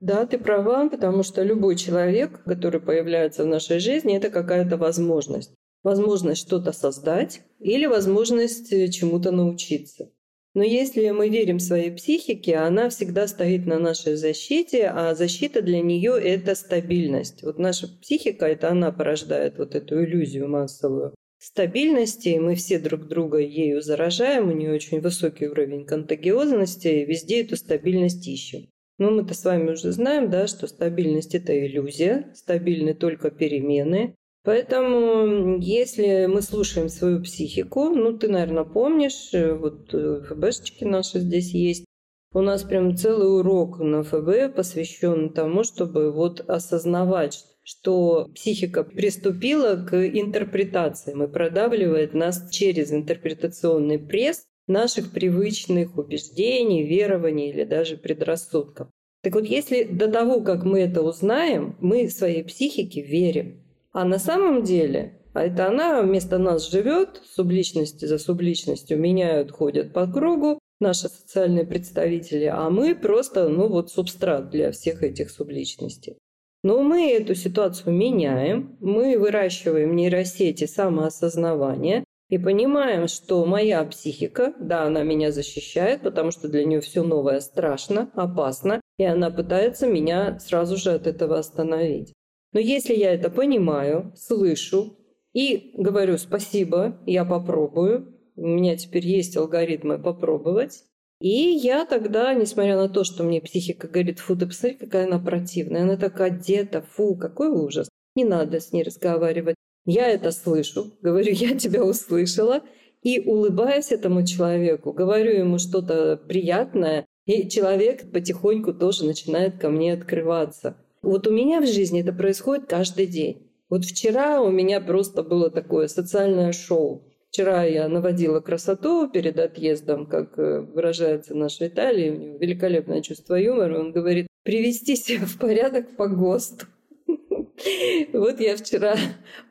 Да, 0.00 0.24
ты 0.24 0.38
права, 0.38 0.88
потому 0.88 1.22
что 1.22 1.42
любой 1.42 1.76
человек, 1.76 2.42
который 2.44 2.80
появляется 2.80 3.44
в 3.44 3.48
нашей 3.48 3.80
жизни, 3.80 4.16
это 4.16 4.30
какая-то 4.30 4.78
возможность. 4.78 5.52
Возможность 5.82 6.40
что-то 6.40 6.72
создать 6.72 7.42
или 7.60 7.84
возможность 7.84 8.72
э, 8.72 8.88
чему-то 8.88 9.30
научиться. 9.30 10.10
Но 10.54 10.62
если 10.62 11.10
мы 11.10 11.28
верим 11.28 11.58
своей 11.58 11.90
психике, 11.90 12.56
она 12.56 12.88
всегда 12.88 13.28
стоит 13.28 13.66
на 13.66 13.78
нашей 13.78 14.16
защите, 14.16 14.88
а 14.88 15.14
защита 15.14 15.60
для 15.60 15.82
нее 15.82 16.18
это 16.18 16.54
стабильность. 16.54 17.42
Вот 17.42 17.58
наша 17.58 17.88
психика, 18.00 18.46
это 18.46 18.70
она 18.70 18.90
порождает 18.90 19.58
вот 19.58 19.74
эту 19.74 20.02
иллюзию 20.02 20.48
массовую 20.48 21.14
стабильности, 21.44 22.38
мы 22.38 22.54
все 22.54 22.78
друг 22.78 23.08
друга 23.08 23.38
ею 23.38 23.82
заражаем, 23.82 24.48
у 24.48 24.52
нее 24.52 24.72
очень 24.72 25.00
высокий 25.00 25.48
уровень 25.48 25.84
контагиозности, 25.84 26.88
и 26.88 27.04
везде 27.04 27.42
эту 27.42 27.56
стабильность 27.56 28.26
ищем. 28.26 28.68
Но 28.98 29.10
ну, 29.10 29.16
мы-то 29.16 29.34
с 29.34 29.44
вами 29.44 29.72
уже 29.72 29.90
знаем, 29.90 30.30
да, 30.30 30.46
что 30.46 30.66
стабильность– 30.66 31.34
это 31.34 31.58
иллюзия, 31.58 32.30
стабильны 32.34 32.94
только 32.94 33.30
перемены. 33.30 34.14
Поэтому, 34.44 35.58
если 35.58 36.26
мы 36.26 36.42
слушаем 36.42 36.88
свою 36.88 37.22
психику, 37.22 37.88
ну, 37.90 38.16
ты, 38.16 38.28
наверное, 38.28 38.64
помнишь, 38.64 39.30
э, 39.32 39.54
вот 39.54 39.92
э, 39.94 40.22
ФБшечки 40.28 40.84
наши 40.84 41.20
здесь 41.20 41.52
есть, 41.52 41.84
у 42.32 42.40
нас 42.40 42.62
прям 42.62 42.96
целый 42.96 43.40
урок 43.40 43.78
на 43.78 44.02
ФБ 44.02 44.54
посвящен 44.54 45.32
тому, 45.32 45.64
чтобы 45.64 46.10
вот 46.10 46.40
осознавать, 46.40 47.44
что 47.62 48.30
психика 48.34 48.84
приступила 48.84 49.76
к 49.76 49.94
интерпретациям 49.94 51.22
и 51.22 51.28
продавливает 51.28 52.14
нас 52.14 52.50
через 52.50 52.92
интерпретационный 52.92 53.98
пресс 53.98 54.44
наших 54.66 55.12
привычных 55.12 55.96
убеждений, 55.98 56.86
верований 56.86 57.50
или 57.50 57.64
даже 57.64 57.96
предрассудков. 57.96 58.88
Так 59.22 59.34
вот, 59.34 59.44
если 59.44 59.84
до 59.84 60.08
того, 60.08 60.40
как 60.40 60.64
мы 60.64 60.80
это 60.80 61.02
узнаем, 61.02 61.76
мы 61.80 62.08
своей 62.08 62.42
психике 62.42 63.02
верим, 63.02 63.62
а 63.92 64.04
на 64.04 64.18
самом 64.18 64.64
деле 64.64 65.18
а 65.32 65.44
это 65.44 65.68
она 65.68 66.02
вместо 66.02 66.38
нас 66.38 66.70
живет, 66.70 67.22
субличности 67.24 68.04
за 68.04 68.18
субличностью 68.18 68.98
меняют, 68.98 69.50
ходят 69.50 69.92
по 69.92 70.06
кругу, 70.06 70.58
наши 70.78 71.08
социальные 71.08 71.64
представители, 71.64 72.44
а 72.44 72.68
мы 72.68 72.94
просто, 72.94 73.48
ну 73.48 73.68
вот, 73.68 73.90
субстрат 73.90 74.50
для 74.50 74.72
всех 74.72 75.02
этих 75.02 75.30
субличностей. 75.30 76.18
Но 76.62 76.82
мы 76.82 77.10
эту 77.10 77.34
ситуацию 77.34 77.92
меняем, 77.92 78.76
мы 78.80 79.18
выращиваем 79.18 79.96
нейросети 79.96 80.64
самоосознавания, 80.64 82.04
и 82.32 82.38
понимаем, 82.38 83.08
что 83.08 83.44
моя 83.44 83.84
психика, 83.84 84.54
да, 84.58 84.84
она 84.84 85.02
меня 85.02 85.30
защищает, 85.32 86.00
потому 86.00 86.30
что 86.30 86.48
для 86.48 86.64
нее 86.64 86.80
все 86.80 87.02
новое 87.02 87.40
страшно, 87.40 88.10
опасно, 88.14 88.80
и 88.96 89.04
она 89.04 89.30
пытается 89.30 89.86
меня 89.86 90.38
сразу 90.38 90.78
же 90.78 90.92
от 90.92 91.06
этого 91.06 91.38
остановить. 91.38 92.14
Но 92.54 92.58
если 92.58 92.94
я 92.94 93.12
это 93.12 93.28
понимаю, 93.28 94.14
слышу 94.16 94.96
и 95.34 95.72
говорю 95.76 96.16
спасибо, 96.16 97.02
я 97.04 97.26
попробую, 97.26 98.18
у 98.36 98.46
меня 98.46 98.78
теперь 98.78 99.06
есть 99.06 99.36
алгоритмы 99.36 99.98
попробовать, 99.98 100.84
и 101.22 101.56
я 101.56 101.86
тогда, 101.86 102.34
несмотря 102.34 102.76
на 102.76 102.88
то, 102.88 103.04
что 103.04 103.22
мне 103.22 103.40
психика 103.40 103.86
говорит, 103.86 104.18
фу, 104.18 104.34
ты 104.34 104.46
посмотри, 104.46 104.76
какая 104.76 105.06
она 105.06 105.20
противная, 105.20 105.82
она 105.82 105.96
так 105.96 106.20
одета, 106.20 106.82
фу, 106.82 107.14
какой 107.14 107.48
ужас, 107.48 107.88
не 108.16 108.24
надо 108.24 108.58
с 108.58 108.72
ней 108.72 108.82
разговаривать. 108.82 109.54
Я 109.86 110.08
это 110.08 110.32
слышу, 110.32 110.92
говорю, 111.00 111.32
я 111.32 111.56
тебя 111.56 111.84
услышала, 111.84 112.62
и 113.02 113.20
улыбаюсь 113.20 113.92
этому 113.92 114.26
человеку, 114.26 114.92
говорю 114.92 115.32
ему 115.32 115.58
что-то 115.58 116.16
приятное, 116.16 117.06
и 117.26 117.48
человек 117.48 118.10
потихоньку 118.10 118.74
тоже 118.74 119.04
начинает 119.04 119.58
ко 119.58 119.68
мне 119.68 119.92
открываться. 119.92 120.76
Вот 121.02 121.28
у 121.28 121.30
меня 121.30 121.60
в 121.60 121.66
жизни 121.68 122.00
это 122.00 122.12
происходит 122.12 122.66
каждый 122.66 123.06
день. 123.06 123.48
Вот 123.68 123.84
вчера 123.84 124.42
у 124.42 124.50
меня 124.50 124.80
просто 124.80 125.22
было 125.22 125.50
такое 125.50 125.86
социальное 125.86 126.52
шоу. 126.52 127.04
Вчера 127.32 127.64
я 127.64 127.88
наводила 127.88 128.40
красоту 128.40 129.08
перед 129.08 129.38
отъездом, 129.38 130.04
как 130.04 130.38
э, 130.38 130.60
выражается 130.60 131.34
наша 131.34 131.68
Италия, 131.68 132.12
у 132.12 132.16
него 132.16 132.36
великолепное 132.36 133.00
чувство 133.00 133.36
юмора. 133.36 133.80
Он 133.80 133.90
говорит, 133.90 134.26
привести 134.42 134.96
себя 134.96 135.24
в 135.24 135.38
порядок 135.38 135.96
по 135.96 136.08
ГОСТу. 136.08 136.66
Вот 138.12 138.38
я 138.38 138.54
вчера 138.54 138.96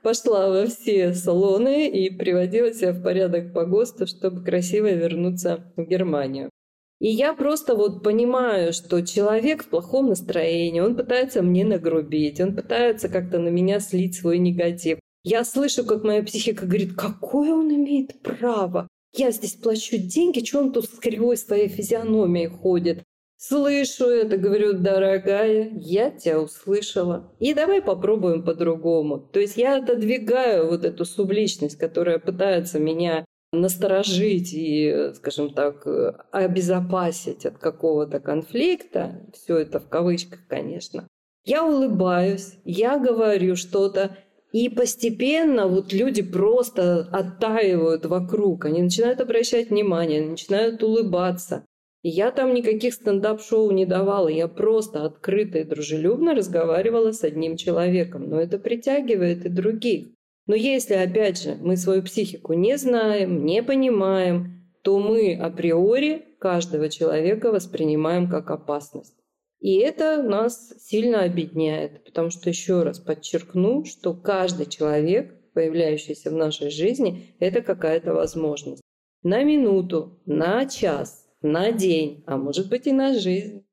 пошла 0.04 0.50
во 0.50 0.68
все 0.68 1.16
салоны 1.16 1.90
и 1.90 2.16
приводила 2.16 2.72
себя 2.72 2.92
в 2.92 3.02
порядок 3.02 3.52
по 3.52 3.66
ГОСТу, 3.66 4.06
чтобы 4.06 4.44
красиво 4.44 4.92
вернуться 4.92 5.74
в 5.76 5.82
Германию. 5.84 6.52
И 7.00 7.08
я 7.08 7.34
просто 7.34 7.74
вот 7.74 8.04
понимаю, 8.04 8.74
что 8.74 9.02
человек 9.02 9.64
в 9.64 9.70
плохом 9.70 10.10
настроении, 10.10 10.82
он 10.82 10.96
пытается 10.96 11.42
мне 11.42 11.66
нагрубить, 11.66 12.40
он 12.42 12.56
пытается 12.56 13.10
как-то 13.10 13.40
на 13.40 13.50
меня 13.50 13.80
слить 13.80 14.14
свой 14.14 14.38
негатив. 14.38 15.00
Я 15.24 15.44
слышу, 15.44 15.86
как 15.86 16.04
моя 16.04 16.24
психика 16.24 16.66
говорит, 16.66 16.94
какое 16.96 17.54
он 17.54 17.74
имеет 17.74 18.22
право? 18.22 18.88
Я 19.14 19.32
здесь 19.32 19.54
плачу 19.54 19.98
деньги, 19.98 20.44
что 20.44 20.60
он 20.60 20.72
тут 20.72 20.86
с 20.86 21.00
кривой 21.00 21.38
своей 21.38 21.68
физиономией 21.68 22.48
ходит? 22.48 23.04
Слышу 23.38 24.06
это, 24.06 24.38
говорю, 24.38 24.74
дорогая, 24.74 25.72
я 25.76 26.12
тебя 26.12 26.40
услышала. 26.40 27.34
И 27.40 27.54
давай 27.54 27.82
попробуем 27.82 28.44
по-другому. 28.44 29.20
То 29.20 29.40
есть 29.40 29.58
я 29.58 29.78
отодвигаю 29.78 30.70
вот 30.70 30.86
эту 30.86 31.06
субличность, 31.06 31.76
которая 31.78 32.20
пытается 32.20 32.80
меня 32.80 33.26
насторожить 33.52 34.54
и, 34.54 35.12
скажем 35.16 35.54
так, 35.54 35.86
обезопасить 36.32 37.46
от 37.46 37.58
какого-то 37.58 38.20
конфликта. 38.20 39.28
Все 39.34 39.58
это 39.58 39.80
в 39.80 39.90
кавычках, 39.90 40.48
конечно. 40.48 41.08
Я 41.44 41.66
улыбаюсь, 41.66 42.54
я 42.64 43.00
говорю 43.00 43.56
что-то, 43.56 44.16
и 44.52 44.70
постепенно 44.70 45.68
вот 45.68 45.94
люди 45.94 46.22
просто 46.22 47.08
оттаивают 47.12 48.06
вокруг, 48.06 48.66
они 48.66 48.82
начинают 48.82 49.22
обращать 49.22 49.70
внимание, 49.70 50.22
начинают 50.22 50.84
улыбаться. 50.84 51.66
Я 52.04 52.32
там 52.32 52.54
никаких 52.54 52.96
стендап-шоу 52.96 53.72
не 53.72 53.86
давала, 53.86 54.28
я 54.28 54.48
просто 54.48 55.06
открыто 55.06 55.60
и 55.60 55.64
дружелюбно 55.64 56.34
разговаривала 56.34 57.12
с 57.12 57.24
одним 57.24 57.58
человеком, 57.58 58.30
но 58.30 58.42
это 58.42 58.58
притягивает 58.58 59.46
и 59.46 59.50
других. 59.50 60.08
Но 60.48 60.56
если, 60.56 60.96
опять 60.96 61.42
же, 61.42 61.58
мы 61.62 61.78
свою 61.78 62.02
психику 62.02 62.54
не 62.54 62.78
знаем, 62.78 63.46
не 63.46 63.62
понимаем, 63.62 64.68
то 64.82 64.98
мы 65.00 65.36
априори 65.36 66.26
каждого 66.40 66.90
человека 66.90 67.52
воспринимаем 67.52 68.28
как 68.28 68.50
опасность. 68.50 69.21
И 69.62 69.76
это 69.76 70.24
нас 70.24 70.74
сильно 70.80 71.24
объединяет, 71.24 72.04
потому 72.04 72.32
что, 72.32 72.50
еще 72.50 72.82
раз 72.82 72.98
подчеркну, 72.98 73.86
что 73.86 74.16
каждый 74.16 74.66
человек, 74.66 75.36
появляющийся 75.54 76.32
в 76.32 76.34
нашей 76.34 76.72
жизни, 76.72 77.36
это 77.40 77.62
какая-то 77.62 78.16
возможность. 78.16 78.82
На 79.22 79.44
минуту, 79.44 80.20
на 80.26 80.66
час, 80.66 81.28
на 81.44 81.72
день, 81.72 82.24
а 82.26 82.38
может 82.38 82.70
быть 82.70 82.88
и 82.88 82.92
на 82.92 83.14
жизнь. 83.14 83.64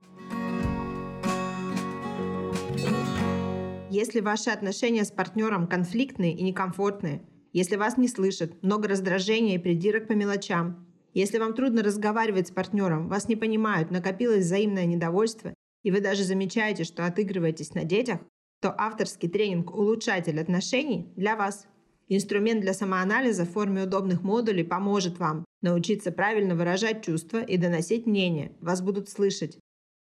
Если 3.91 4.21
ваши 4.21 4.51
отношения 4.51 5.07
с 5.07 5.11
партнером 5.11 5.67
конфликтные 5.67 6.35
и 6.35 6.43
некомфортные, 6.43 7.23
если 7.55 7.77
вас 7.77 7.97
не 7.97 8.09
слышат, 8.09 8.63
много 8.63 8.89
раздражения 8.89 9.55
и 9.55 9.59
придирок 9.59 10.07
по 10.07 10.13
мелочам, 10.13 10.87
если 11.15 11.39
вам 11.39 11.55
трудно 11.55 11.83
разговаривать 11.83 12.49
с 12.49 12.51
партнером, 12.51 13.09
вас 13.09 13.27
не 13.27 13.37
понимают, 13.37 13.91
накопилось 13.91 14.45
взаимное 14.45 14.85
недовольство, 14.85 15.55
и 15.83 15.91
вы 15.91 16.01
даже 16.01 16.25
замечаете, 16.25 16.85
что 16.85 17.07
отыгрываетесь 17.07 17.75
на 17.75 17.85
детях, 17.85 18.21
то 18.61 18.75
авторский 18.77 19.29
тренинг 19.29 19.75
«Улучшатель 19.75 20.41
отношений» 20.41 21.13
для 21.17 21.37
вас. 21.37 21.67
Инструмент 22.09 22.63
для 22.63 22.75
самоанализа 22.75 23.45
в 23.45 23.51
форме 23.51 23.83
удобных 23.83 24.23
модулей 24.23 24.65
поможет 24.65 25.19
вам 25.19 25.45
научиться 25.61 26.11
правильно 26.11 26.55
выражать 26.55 27.05
чувства 27.05 27.43
и 27.43 27.57
доносить 27.57 28.07
мнение. 28.07 28.53
Вас 28.61 28.81
будут 28.81 29.09
слышать. 29.09 29.59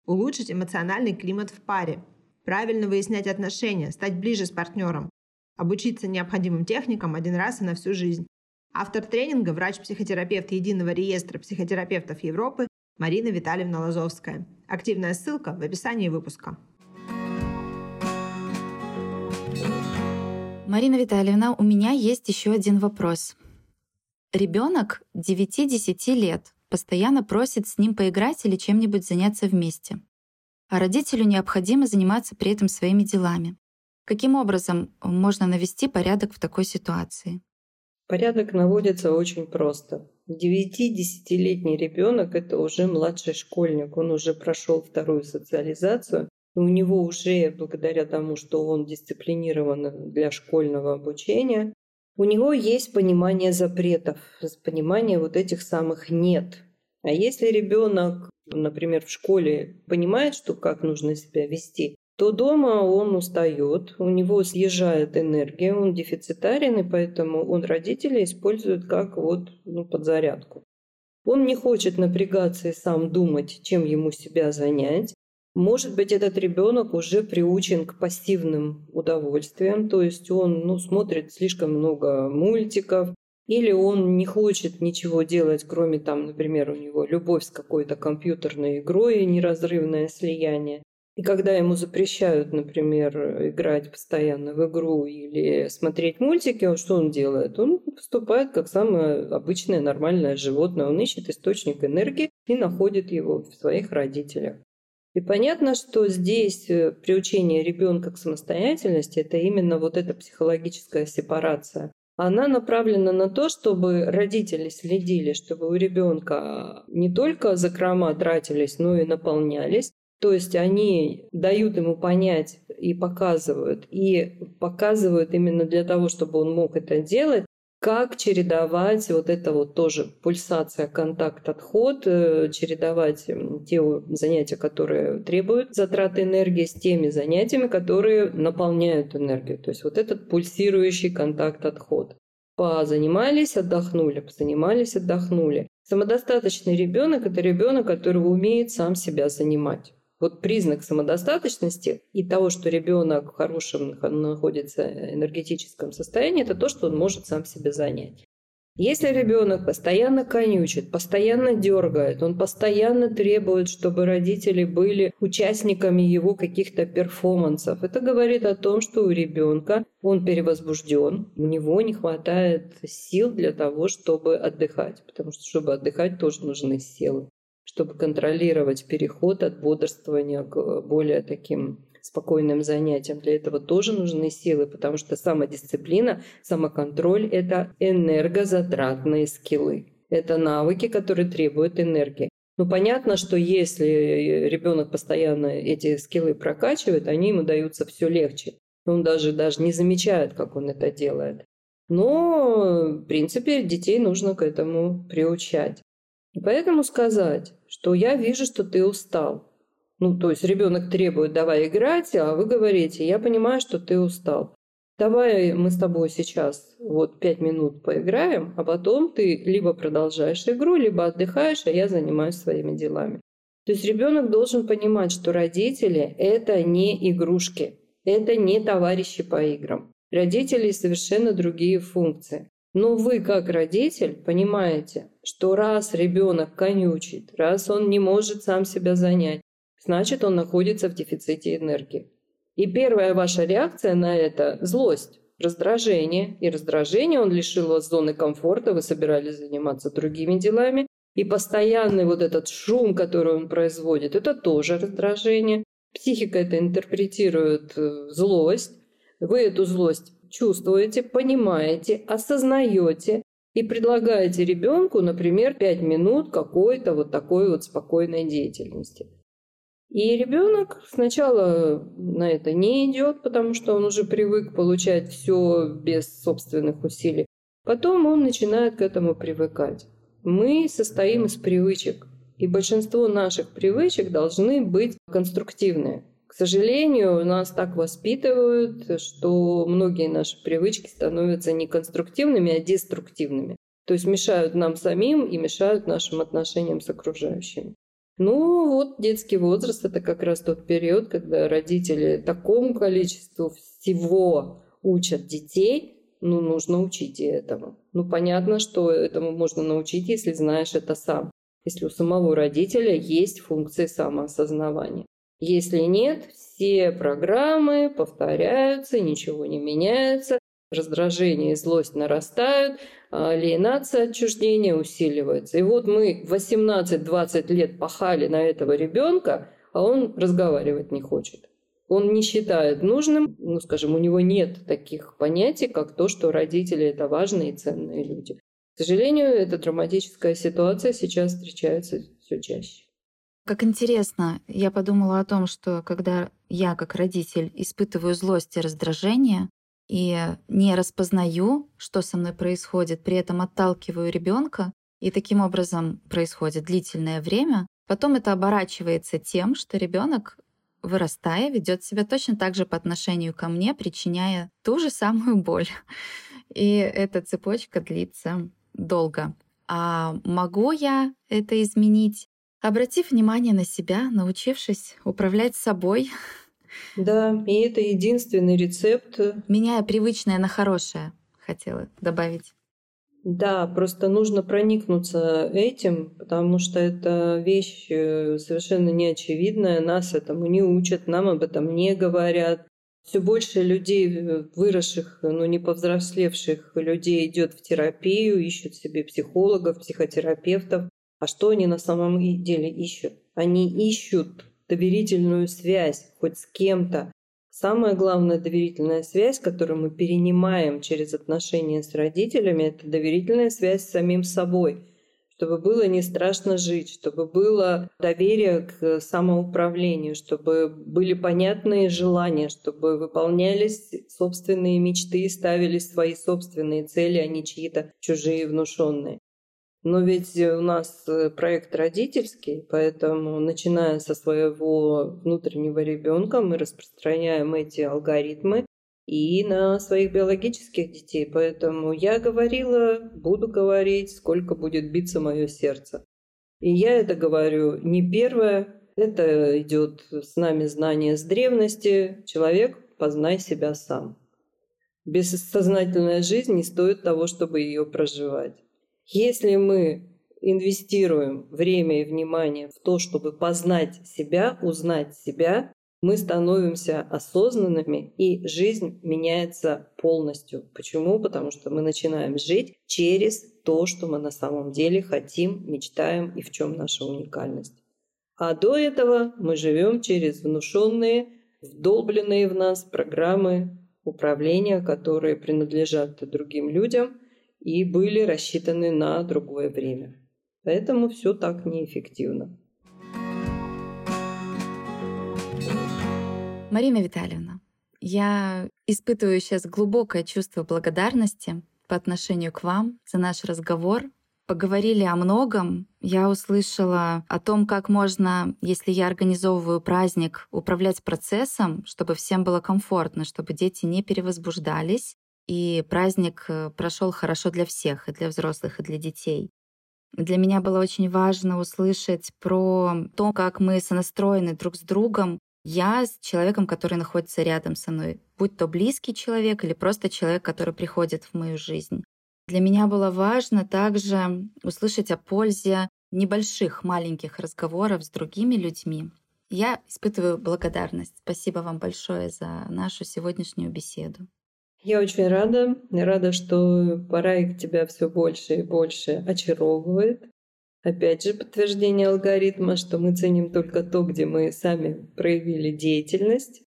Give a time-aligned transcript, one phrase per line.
[0.06, 2.02] Улучшить эмоциональный климат в паре.
[2.44, 5.10] Правильно выяснять отношения, стать ближе с партнером.
[5.56, 8.26] Обучиться необходимым техникам один раз и на всю жизнь.
[8.72, 12.66] Автор тренинга– врач-психотерапевт Единого реестра психотерапевтов Европы
[13.00, 14.46] Марина Витальевна Лазовская.
[14.68, 16.58] Активная ссылка в описании выпуска.
[20.66, 23.38] Марина Витальевна, у меня есть еще один вопрос.
[24.34, 30.02] Ребенок 9-10 лет постоянно просит с ним поиграть или чем-нибудь заняться вместе.
[30.68, 33.56] А родителю необходимо заниматься при этом своими делами.
[34.04, 37.40] Каким образом можно навести порядок в такой ситуации?
[38.08, 40.06] Порядок наводится очень просто.
[40.30, 48.04] 9-10-летний ребенок это уже младший школьник, он уже прошел вторую социализацию, у него уже, благодаря
[48.06, 51.72] тому, что он дисциплинирован для школьного обучения,
[52.16, 54.18] у него есть понимание запретов,
[54.64, 56.62] понимание вот этих самых «нет».
[57.02, 63.16] А если ребенок, например, в школе понимает, что как нужно себя вести, то дома он
[63.16, 69.86] устает, у него съезжает энергия, он дефицитарен, и поэтому он родители использует как вот ну,
[69.86, 70.62] подзарядку.
[71.24, 75.14] Он не хочет напрягаться и сам думать, чем ему себя занять.
[75.54, 81.72] Может быть, этот ребенок уже приучен к пассивным удовольствиям, то есть он ну, смотрит слишком
[81.72, 83.14] много мультиков,
[83.46, 88.80] или он не хочет ничего делать, кроме там, например, у него любовь с какой-то компьютерной
[88.80, 90.82] игрой и неразрывное слияние.
[91.16, 97.58] И когда ему запрещают, например, играть постоянно в игру или смотреть мультики, что он делает?
[97.58, 100.86] Он поступает как самое обычное нормальное животное.
[100.86, 104.56] Он ищет источник энергии и находит его в своих родителях.
[105.12, 111.90] И понятно, что здесь э, приучение ребенка к самостоятельности– это именно вот эта психологическая сепарация.
[112.16, 118.96] Она направлена на то, чтобы родители следили, чтобы у ребенка не только закрома тратились, но
[118.96, 119.92] и наполнялись.
[120.20, 126.54] То есть они дают ему понять и показывают, и показывают именно для того, чтобы он
[126.54, 127.44] мог это делать,
[127.80, 133.24] как чередовать вот это вот тоже пульсация, контакт, отход, э, чередовать
[133.66, 139.58] те занятия, которые требуют затраты энергии, с теми занятиями, которые наполняют энергию.
[139.58, 142.14] То есть вот этот пульсирующий контакт, отход.
[142.56, 145.66] Позанимались, отдохнули, позанимались, отдохнули.
[145.84, 149.94] Самодостаточный ребенок– это ребенок, который умеет сам себя занимать.
[150.20, 156.88] Вот признак самодостаточности и того, что ребенок в хорошем находится энергетическом состоянии, это то, что
[156.88, 158.26] он может сам себя занять.
[158.76, 166.86] Если ребенок постоянно конючит, постоянно дергает, он постоянно требует, чтобы родители были участниками его каких-то
[166.86, 173.30] перформансов, это говорит о том, что у ребенка он перевозбужден, у него не хватает сил
[173.32, 177.28] для того, чтобы отдыхать, потому что чтобы отдыхать тоже нужны силы
[177.64, 183.20] чтобы контролировать переход от бодрствования к более таким спокойным занятиям.
[183.20, 189.92] Для этого тоже нужны силы, потому что самодисциплина, самоконтроль– это энергозатратные скиллы.
[190.08, 192.30] Это навыки, которые требуют энергии.
[192.56, 193.86] Ну, понятно, что если
[194.50, 198.54] ребенок постоянно эти скиллы прокачивает, они ему даются все легче.
[198.86, 201.44] Он даже, даже не замечает, как он это делает.
[201.88, 205.82] Но, в принципе, детей нужно к этому приучать.
[206.32, 209.50] И поэтому сказать, что я вижу, что ты устал.
[209.98, 214.54] Ну, то есть ребенок требует, давай играть, а вы говорите, я понимаю, что ты устал.
[214.98, 220.76] Давай мы с тобой сейчас вот пять минут поиграем, а потом ты либо продолжаешь игру,
[220.76, 223.20] либо отдыхаешь, а я занимаюсь своими делами.
[223.64, 229.90] То есть ребенок должен понимать, что родители– это не игрушки, это не товарищи по играм.
[230.10, 232.48] Родители совершенно другие функции.
[232.72, 238.94] Но вы, как родитель, понимаете, что раз ребенок конючит, раз он не может сам себя
[238.94, 239.40] занять,
[239.84, 242.12] значит, он находится в дефиците энергии.
[242.54, 246.36] И первая ваша реакция на это– злость, раздражение.
[246.40, 250.86] И раздражение он лишил вас зоны комфорта, вы собирались заниматься другими делами.
[251.14, 255.64] И постоянный вот этот шум, который он производит, это тоже раздражение.
[255.92, 258.78] Психика это интерпретирует э, злость.
[259.18, 263.22] Вы эту злость чувствуете, понимаете, осознаете
[263.54, 269.08] и предлагаете ребенку, например, 5 минут какой-то вот такой вот спокойной деятельности.
[269.90, 276.22] И ребенок сначала на это не идет, потому что он уже привык получать все без
[276.22, 277.26] собственных усилий.
[277.64, 279.86] Потом он начинает к этому привыкать.
[280.22, 282.06] Мы состоим из привычек,
[282.38, 286.04] и большинство наших привычек должны быть конструктивные.
[286.30, 293.56] К сожалению, нас так воспитывают, что многие наши привычки становятся не конструктивными, а деструктивными.
[293.84, 297.74] То есть мешают нам самим и мешают нашим отношениям с окружающими.
[298.16, 305.26] Ну вот детский возраст– это как раз тот период, когда родители такому количеству всего учат
[305.26, 307.76] детей, ну, нужно учить и этому.
[307.92, 311.32] Ну, понятно, что этому можно научить, если знаешь это сам.
[311.64, 315.06] Если у самого родителя есть функции самоосознавания.
[315.40, 320.38] Если нет, все программы повторяются, ничего не меняется,
[320.70, 322.78] раздражение и злость нарастают,
[323.10, 325.56] алиенация, отчуждение усиливается.
[325.56, 331.48] И вот мы 18-20 лет пахали на этого ребенка, а он разговаривать не хочет.
[331.88, 336.84] Он не считает нужным, ну, скажем, у него нет таких понятий, как то, что родители–
[336.86, 338.34] это важные и ценные люди.
[338.76, 342.89] К сожалению, эта драматическая ситуация сейчас встречается все чаще.
[343.50, 349.50] Как интересно, я подумала о том, что когда я как родитель испытываю злость и раздражение,
[349.88, 356.66] и не распознаю, что со мной происходит, при этом отталкиваю ребенка, и таким образом происходит
[356.66, 360.38] длительное время, потом это оборачивается тем, что ребенок,
[360.80, 365.66] вырастая, ведет себя точно так же по отношению ко мне, причиняя ту же самую боль.
[366.54, 369.34] И эта цепочка длится долго.
[369.66, 372.29] А могу я это изменить,
[372.60, 376.10] обратив внимание на себя, научившись управлять собой,
[376.96, 379.18] да, и это единственный рецепт.
[379.48, 382.54] Меняя привычное на хорошее, хотела добавить.
[383.22, 389.80] Да, просто нужно проникнуться этим, потому что это вещь э, совершенно неочевидная.
[389.80, 392.66] Нас этому не учат, нам об этом не говорят.
[393.02, 399.80] Все больше людей, э, выросших, но не повзрослевших людей идет в терапию, ищут себе психологов,
[399.80, 400.88] психотерапевтов.
[401.20, 403.12] А что они на самом деле ищут?
[403.34, 407.12] Они ищут доверительную связь хоть с кем-то.
[407.50, 413.90] Самая главная доверительная связь, которую мы перенимаем через отношения с родителями, это доверительная связь с
[413.90, 414.82] самим собой,
[415.36, 422.96] чтобы было не страшно жить, чтобы было доверие к самоуправлению, чтобы были понятные желания, чтобы
[422.96, 429.19] выполнялись собственные мечты и ставились свои собственные цели, а не чьи-то чужие внушенные.
[429.82, 437.54] Но ведь у нас э, проект родительский, поэтому начиная со своего внутреннего ребенка мы распространяем
[437.54, 438.66] эти алгоритмы
[439.06, 441.30] и на своих биологических детей.
[441.32, 446.04] Поэтому я говорила, буду говорить, сколько будет биться мое сердце.
[446.60, 452.22] И я это говорю не первое, это идет с нами знание с древности.
[452.26, 454.18] Человек, познай себя сам.
[455.06, 458.62] Бессознательная жизнь не стоит того, чтобы ее проживать.
[459.12, 460.08] Если мы
[460.40, 468.46] инвестируем время и внимание в то, чтобы познать себя, узнать себя, мы становимся осознанными, и
[468.46, 470.70] жизнь меняется полностью.
[470.74, 471.18] Почему?
[471.18, 476.42] Потому что мы начинаем жить через то, что мы на самом деле хотим, мечтаем и
[476.42, 477.82] в чем наша уникальность.
[478.36, 481.26] А до этого мы живем через внушенные,
[481.60, 487.19] вдолбленные в нас программы управления, которые принадлежат другим людям–
[487.60, 490.16] и были рассчитаны на другое время.
[490.64, 492.58] Поэтому все так неэффективно.
[496.70, 497.60] Марина Витальевна,
[498.00, 504.04] я испытываю сейчас глубокое чувство благодарности по отношению к вам за наш разговор.
[504.46, 505.86] Поговорили о многом.
[506.00, 512.60] Я услышала о том, как можно, если я организовываю праздник, управлять процессом, чтобы всем было
[512.60, 515.16] комфортно, чтобы дети не перевозбуждались,
[515.50, 519.50] и праздник э, прошел хорошо для всех, и для взрослых, и для детей.
[520.12, 525.40] Для меня было очень важно услышать про то, как мы сонастроены друг с другом.
[525.64, 530.44] Я с человеком, который находится рядом со мной, будь то близкий человек или просто человек,
[530.44, 532.04] который приходит в мою жизнь.
[532.46, 539.10] Для меня было важно также услышать о пользе небольших, маленьких разговоров с другими людьми.
[539.48, 541.16] Я испытываю благодарность.
[541.24, 544.28] Спасибо вам большое за нашу сегодняшнюю беседу.
[544.82, 545.76] Я очень рада.
[545.90, 550.30] Рада, что пора тебя все больше и больше очаровывает.
[550.82, 556.62] Опять же, подтверждение алгоритма, что мы ценим только то, где мы сами проявили деятельность.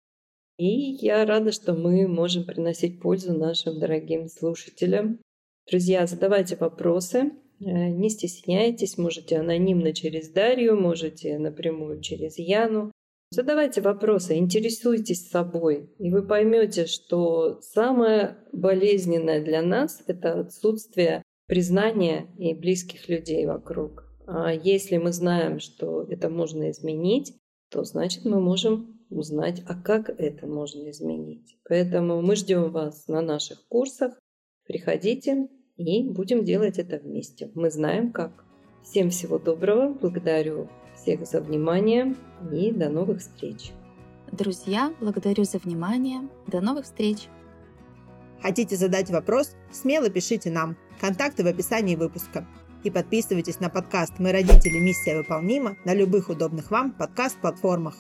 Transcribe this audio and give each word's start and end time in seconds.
И 0.58 0.68
я 1.04 1.26
рада, 1.26 1.52
что 1.52 1.74
мы 1.74 2.08
можем 2.08 2.46
приносить 2.46 3.02
пользу 3.02 3.34
нашим 3.34 3.80
дорогим 3.80 4.28
слушателям. 4.28 5.20
Друзья, 5.68 6.06
задавайте 6.06 6.56
вопросы, 6.56 7.32
э, 7.60 7.90
не 7.90 8.10
стесняйтесь, 8.12 9.00
можете 9.00 9.40
анонимно 9.40 9.94
через 9.94 10.30
Дарью, 10.30 10.80
можете 10.80 11.40
напрямую 11.40 12.02
через 12.02 12.38
Яну. 12.38 12.92
Задавайте 13.34 13.82
вопросы, 13.82 14.38
интересуйтесь 14.38 15.28
собой, 15.28 15.90
и 15.98 16.12
вы 16.12 16.22
поймете, 16.22 16.86
что 16.86 17.60
самое 17.62 18.38
болезненное 18.52 19.44
для 19.44 19.64
нас– 19.64 20.04
это 20.08 20.42
отсутствие 20.42 21.24
признания 21.48 22.28
и 22.38 22.54
близких 22.54 23.10
людей 23.10 23.48
вокруг. 23.48 24.04
А 24.28 24.54
если 24.54 24.98
мы 24.98 25.12
знаем, 25.12 25.60
что 25.60 26.04
это 26.04 26.30
можно 26.30 26.70
изменить, 26.70 27.34
то 27.72 27.84
значит 27.84 28.24
мы 28.24 28.40
можем 28.40 29.04
узнать, 29.10 29.64
а 29.68 29.82
как 29.82 30.12
это 30.12 30.46
можно 30.46 30.92
изменить. 30.92 31.58
Поэтому 31.68 32.22
мы 32.22 32.36
ждем 32.36 32.72
вас 32.72 33.08
на 33.08 33.24
наших 33.24 33.68
курсах. 33.68 34.14
Приходите 34.68 35.48
и 35.76 36.08
будем 36.08 36.44
делать 36.44 36.78
это 36.78 36.98
вместе. 36.98 37.50
Мы 37.56 37.72
знаем 37.72 38.12
как. 38.12 38.46
Всем 38.84 39.10
всего 39.10 39.40
доброго. 39.40 39.92
Благодарю 39.92 40.70
всех 41.04 41.28
за 41.28 41.42
внимание 41.42 42.16
и 42.52 42.72
до 42.72 42.90
новых 42.90 43.20
встреч. 43.20 43.72
Друзья, 44.32 44.94
благодарю 45.00 45.44
за 45.44 45.60
внимание. 45.60 46.22
До 46.48 46.62
новых 46.62 46.86
встреч. 46.86 47.28
Хотите 48.42 48.76
задать 48.78 49.10
вопрос? 49.12 49.56
Смело 49.72 50.10
пишите 50.10 50.50
нам. 50.50 50.76
Контакты 51.00 51.44
в 51.44 51.48
описании 51.48 51.96
выпуска. 51.96 52.48
И 52.84 52.90
подписывайтесь 52.90 53.60
на 53.60 53.70
подкаст 53.70 54.14
«Мы 54.18 54.32
родители. 54.32 54.80
Миссия 54.80 55.18
выполнима» 55.18 55.78
на 55.86 55.94
любых 55.94 56.30
удобных 56.30 56.72
вам 56.72 56.92
подкаст-платформах. 56.92 57.96